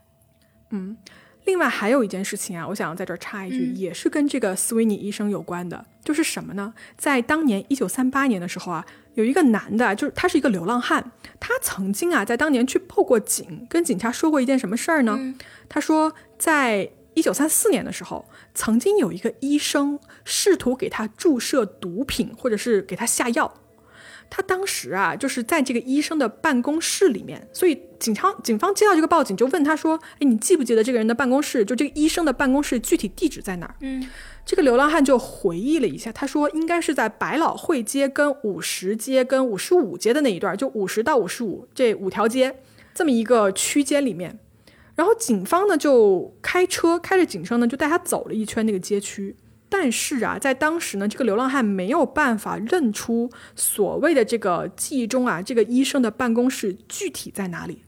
[0.71, 0.97] 嗯。
[1.45, 6.73] 另外还有一件事情啊，我想要在这儿插一句，也是跟这个斯维尼医生有关的，就是什么呢？
[6.97, 8.84] 在当年一九三八年的时候啊，
[9.18, 15.34] 有一个男的，就是他是一个流浪汉，他曾经啊在当年去报过警，跟警察说过一件什么事儿呢？
[15.68, 23.51] 他说，在一九三四年的时候，曾经有一个医生试图给他注射毒品，或者是给他下药。
[24.30, 31.65] 他当时啊，就是在这个医生的办公室里面，所以警察警方接到这个报警，就问他说：“哎，你记不记得这个人的办公室？
[31.65, 34.05] 就这个医生的办公室具体地址在哪儿？”嗯，
[34.48, 42.62] 这个流浪汉就回忆了一下，他说应该是在百老汇街跟五十街跟五十五街的那一段，就五十到五十五这五条街
[42.93, 44.39] 这么一个区间里面。
[44.95, 49.36] 然后警方呢就开车开着警车呢就带他走了一圈那个街区。
[49.68, 57.82] 但是啊，在当时呢，这个流浪汉没有办法认出所谓的这个记忆中啊，这个医生的办公室具体在哪里。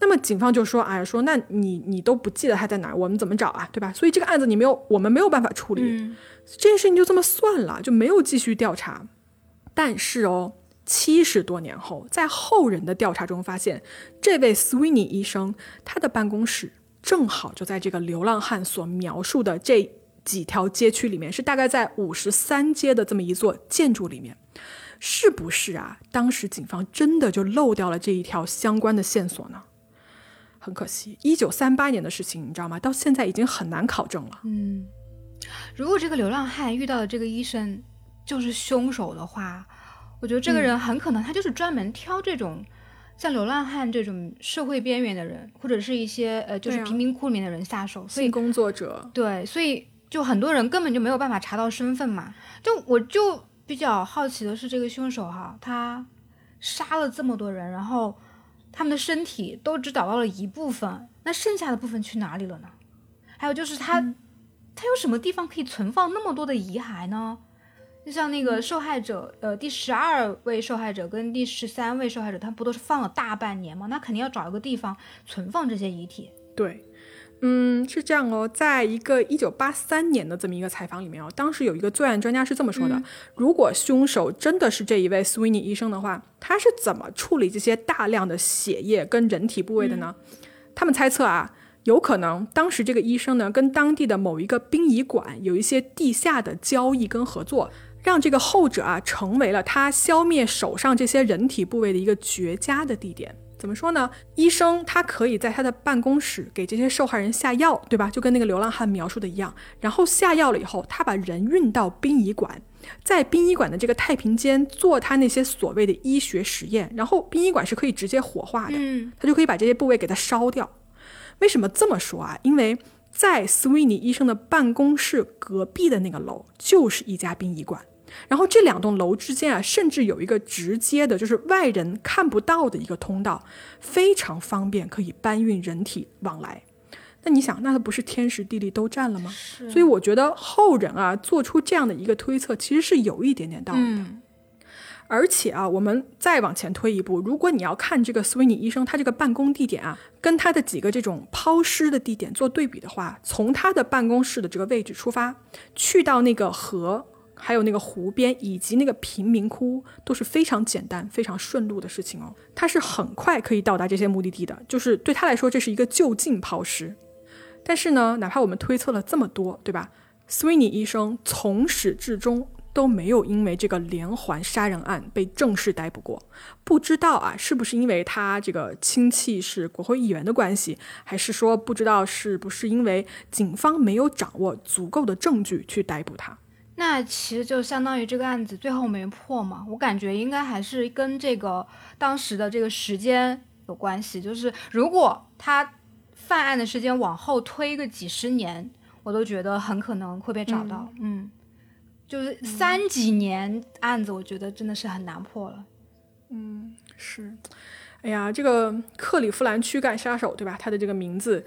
[0.00, 3.68] 那么警方就说：“哎，说那你你都不记得他在哪儿，我们怎么找啊？
[3.70, 3.92] 对吧？
[3.92, 6.14] 所以这个案子你没有，我们没有办法处理，
[6.58, 9.06] 这件事情就这么算了，就没有继续调查。
[9.74, 13.82] 但是哦，七十多年后，在后人的调查中发现，
[14.20, 16.72] 这位 Sweeney 医生他的办公室
[17.02, 19.90] 正好就在这个流浪汉所描述的这。”
[20.22, 24.36] 几条街区里面是大概在五十三街的这么一座建筑里面，
[25.00, 25.98] 是不是啊？
[26.12, 29.62] 当时警方真的就漏掉了这一条相关的线索呢？
[30.60, 32.78] 很可惜，一九三八年的事情，你知道吗？
[32.78, 34.40] 到现在已经很难考证了。
[34.44, 34.86] 嗯，
[35.74, 37.82] 如果这个流浪汉遇到的这个医生
[38.24, 39.66] 就是凶手的话，
[40.20, 42.64] 我觉得这个人很可能他就是专门挑这种
[43.16, 48.06] 像流浪汉这种社会边缘的人，或者是一些呃就是贫民窟里面的人下手。
[48.06, 49.10] 所以工作者。
[49.12, 49.88] 对，所以。
[50.10, 52.34] 就很多人根本就没有办法查到身份嘛，
[52.64, 56.04] 就我就比较好奇的是这个凶手哈，他
[56.58, 58.18] 杀了这么多人，然后
[58.72, 62.68] 他们的身体都只找到了一部分，那剩下的部分去哪里了呢？
[63.36, 64.00] 还有就是他
[64.74, 67.38] 他有什么地方可以存放那么多的遗骸呢？
[68.04, 73.86] 就像那个受害者，呃，第十二位受害者跟第十三位受害者，他不都是放了大半年吗？
[73.86, 74.96] 那肯定要找一个地方
[75.26, 76.30] 存放这些遗体。
[76.56, 76.84] 对。
[77.42, 83.02] 嗯，是这样哦，在一个一九八三年的这么一个采访里面哦，当时有一个作案专家是这么说的：
[83.34, 90.14] 如果凶手真的是这一位 Sweeney 医生的话，他是怎么处理这些大量的血液跟人体部位的呢？
[90.74, 97.70] 他们猜测啊，有可能当时这个医生呢，跟当地的某一个殡仪馆有一些地下的交易跟合作，
[98.02, 103.34] 让这个后者啊成为了他消灭手上这些人体部位的一个绝佳的地点。
[103.60, 104.10] 怎么说呢？
[104.36, 108.08] 医生他可以在他的办公室给这些受害人下药，对吧？
[108.08, 109.54] 就跟那个流浪汉描述的一样。
[109.80, 112.62] 然后下药了以后，他把人运到殡仪馆，
[113.04, 116.90] 在殡仪馆的这个太平间做他那些所谓的医学实验。
[116.96, 118.78] 然后殡仪馆是可以直接火化的，
[119.20, 120.68] 他就可以把这些部位给它烧掉。
[121.40, 122.38] 为什么这么说啊？
[122.42, 122.78] 因为
[123.10, 127.82] 在 Sweeney 医生的办公室隔壁的那个楼就是一家殡仪馆。
[128.28, 133.44] 然后这两栋楼之间啊，甚至有一个直接的，就是外人看不到的一个通道，
[133.80, 136.62] 非常方便，可以搬运人体往来。
[137.22, 139.30] 那你想，那他不是天时地利都占了吗？
[139.70, 143.86] 所以我觉得后人啊做出这样的一个推测，其实是有一点点道理的。
[143.86, 144.22] 嗯
[145.12, 155.34] 而且啊，我们再往前推一步，如果你要看这个斯维尼医生他这个办公地点啊，跟他的几个这种抛尸的地点做对比的话，从他的办公室的这个位置出发，
[155.74, 157.04] 去到那个河，
[157.40, 162.34] 还有那个湖边以及那个贫民窟，都是非常简单、非常顺路的事情哦。
[162.54, 166.94] 他是很快可以到达这些目的地的，就是对他来说，这是一个就近抛尸。
[167.64, 169.90] 但是呢，哪怕我们推测了这么多，对吧？
[170.26, 176.22] 斯维尼医生从始至终都没有因为这个连环杀人案被正式逮捕过。
[176.62, 186.38] 不知道啊，是不是因为他这个亲戚是国会议员的关系，还是说不知道是不是因为警方没有掌握足够的证据去逮捕他？
[186.80, 191.66] 那其实就相当于这个案子最后没破嘛，我感觉应该还是跟这个
[191.98, 193.38] 当时的这个时间
[193.68, 194.18] 有关系。
[194.18, 195.74] 就是如果他
[196.14, 198.70] 犯案的时间往后推个几十年，
[199.02, 200.88] 我都觉得很可能会被找到。
[200.98, 201.30] 嗯，
[202.08, 205.62] 就是三几年案子，我觉得真的是很难破了。
[206.30, 207.36] 嗯是，
[208.00, 210.56] 哎呀，这个克里夫兰驱干杀手，对吧？
[210.58, 211.44] 他的这个名字，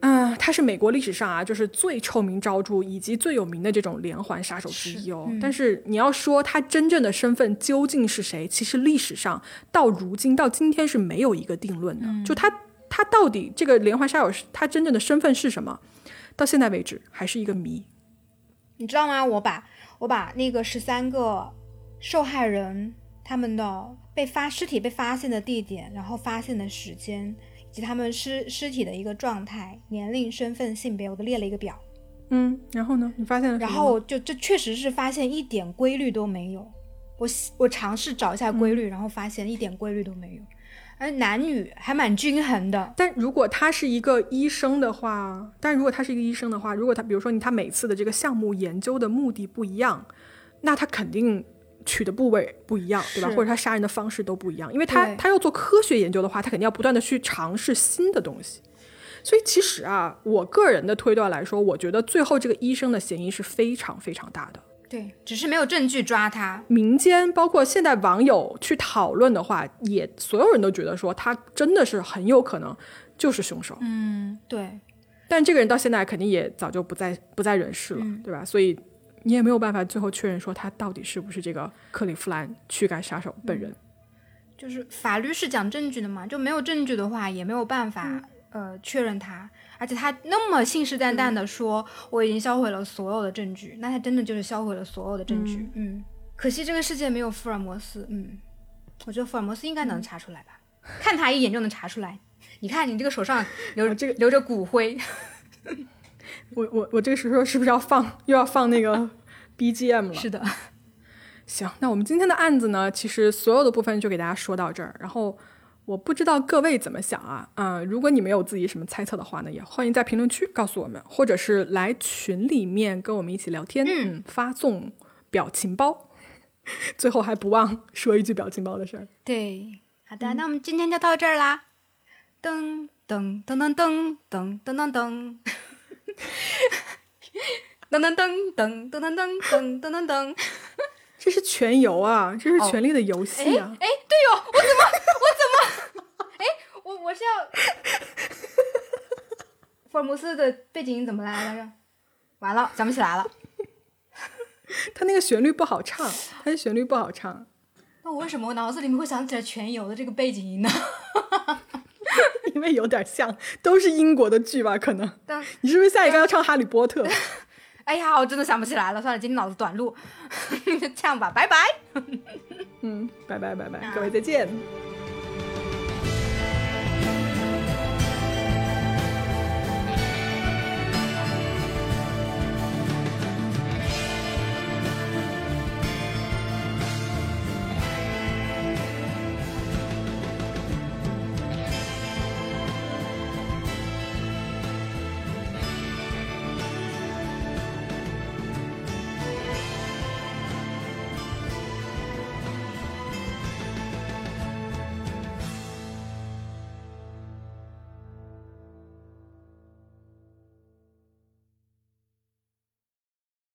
[0.00, 5.28] 嗯、他是美国历史上啊，就是最臭名昭著以及最有名的这种连环杀手之一哦。
[5.40, 9.40] 但是你要说他真正的身份究竟是谁，其实历史上
[9.72, 12.06] 到如今到今天是没有一个定论的。
[12.24, 12.50] 就他
[12.88, 15.80] 他到底这个连环杀手他真正的身份是什么，
[16.36, 17.84] 到现在为止还是一个谜。
[18.76, 19.24] 你知道吗？
[19.24, 19.66] 我把
[20.00, 21.50] 我把那个十三个
[21.98, 22.92] 受害人
[23.24, 31.78] 他们的被发尸体被发现的地点，然后发现的时间，以及他们尸尸体的一个状态、年龄、身份、性别，我都列了一个表。
[32.30, 33.12] 嗯，然后呢？
[33.18, 33.58] 你发现了？
[33.58, 36.66] 然后就这确实是发现一点规律都没有。
[37.18, 37.28] 我
[37.58, 40.42] 我尝试找一下规律，然后发现一点规律都没有，
[40.96, 42.94] 而男女还蛮均衡的。
[42.96, 50.06] 但如果他是一个医生的话，但如果他是一个医生的话，如果他比如说你他每次的这个项目研究的目的不一样，
[50.62, 51.44] 那他肯定
[51.86, 53.30] 取的部位不一样，对吧？
[53.30, 58.60] 或者他杀人的方式都不一样，因为他他要做科学研究的话，他肯定要不断的去尝试新的东西。
[59.22, 64.60] 所以其实啊，我个人的推断来说，我觉得最后这个医生的嫌疑是非常非常大的。
[64.88, 66.62] 对，只是没有证据抓他。
[66.68, 72.76] 民间包括现在网友去讨论的话，也所有人都觉得说他真的是很有可能
[73.18, 73.76] 就是凶手。
[73.80, 74.78] 嗯，对，
[75.26, 78.44] 但这个人到现在肯定也早就不在不在人世了，对吧？
[78.44, 78.78] 所以
[79.26, 83.74] 你也没有办法最后确认说他到底是不是这个克里夫兰驱赶杀手本人。
[84.56, 89.50] 就是法律是讲证据的嘛，就没有证据的话，也没有办法、呃确认他。
[89.78, 95.68] 而且他那么信誓旦旦的说、我已经销毁了所有的证据，那他真的就是销毁了所有的证据。
[95.74, 96.04] 嗯，
[96.36, 98.06] 可惜这个世界没有福尔摩斯。
[98.08, 98.38] 嗯，
[99.06, 100.60] 我觉得福尔摩斯应该能查出来吧，
[101.00, 102.16] 看他一眼就能查出来。
[102.60, 103.44] 你看你这个手上
[103.74, 104.96] 留、这个留着骨灰，
[106.54, 109.10] 我我我这个时候是不是要放又要放那个
[109.58, 110.14] BGM 了？
[110.14, 110.42] 是的，
[111.46, 114.94] 行，那我们今天的案子呢，其实所有的部分就给大家说到这儿。
[114.98, 115.38] 然后
[115.84, 124.92] 我不知道各位怎么想啊，嗯、如果你们有自己什么猜测的话呢，也欢迎在评论区告诉我们，或者是来群里面跟我们一起聊天，嗯，发送
[125.30, 126.10] 表情包。
[126.98, 129.06] 最后还不忘说一句表情包的事儿。
[129.22, 131.66] 对，好的，那我们今天就到这儿啦。
[132.42, 135.36] 噔噔噔噔噔噔噔噔噔。
[137.90, 140.36] 噔噔噔噔噔噔噔噔噔噔噔！
[141.18, 143.76] 这是全游啊，这是《权力的游戏》啊。
[143.80, 144.82] 哎，对哦，我怎么
[145.22, 145.42] 我怎
[145.96, 146.04] 么？
[146.38, 146.44] 哎，
[146.84, 147.30] 我我是要
[149.90, 151.68] 福尔摩斯的背景音怎么来来着？
[152.40, 153.26] 完了，想不起来了。
[154.94, 156.08] 他那个旋律不好唱，
[156.44, 157.46] 他的旋律不好唱，
[158.04, 160.68] 那我为什么我脑子里面会想起来全游的这个背景音呢？
[162.54, 164.76] 因为有点像，都是英国的剧吧？
[164.78, 167.02] 可能但你是不是下一个要唱《哈利波特》？
[167.84, 169.00] 哎呀，我真的想不起来了。
[169.00, 169.94] 算了，今天脑子短路，
[170.64, 171.56] 就 这样吧，拜拜。
[172.80, 174.48] 嗯，拜拜拜拜，各位再见。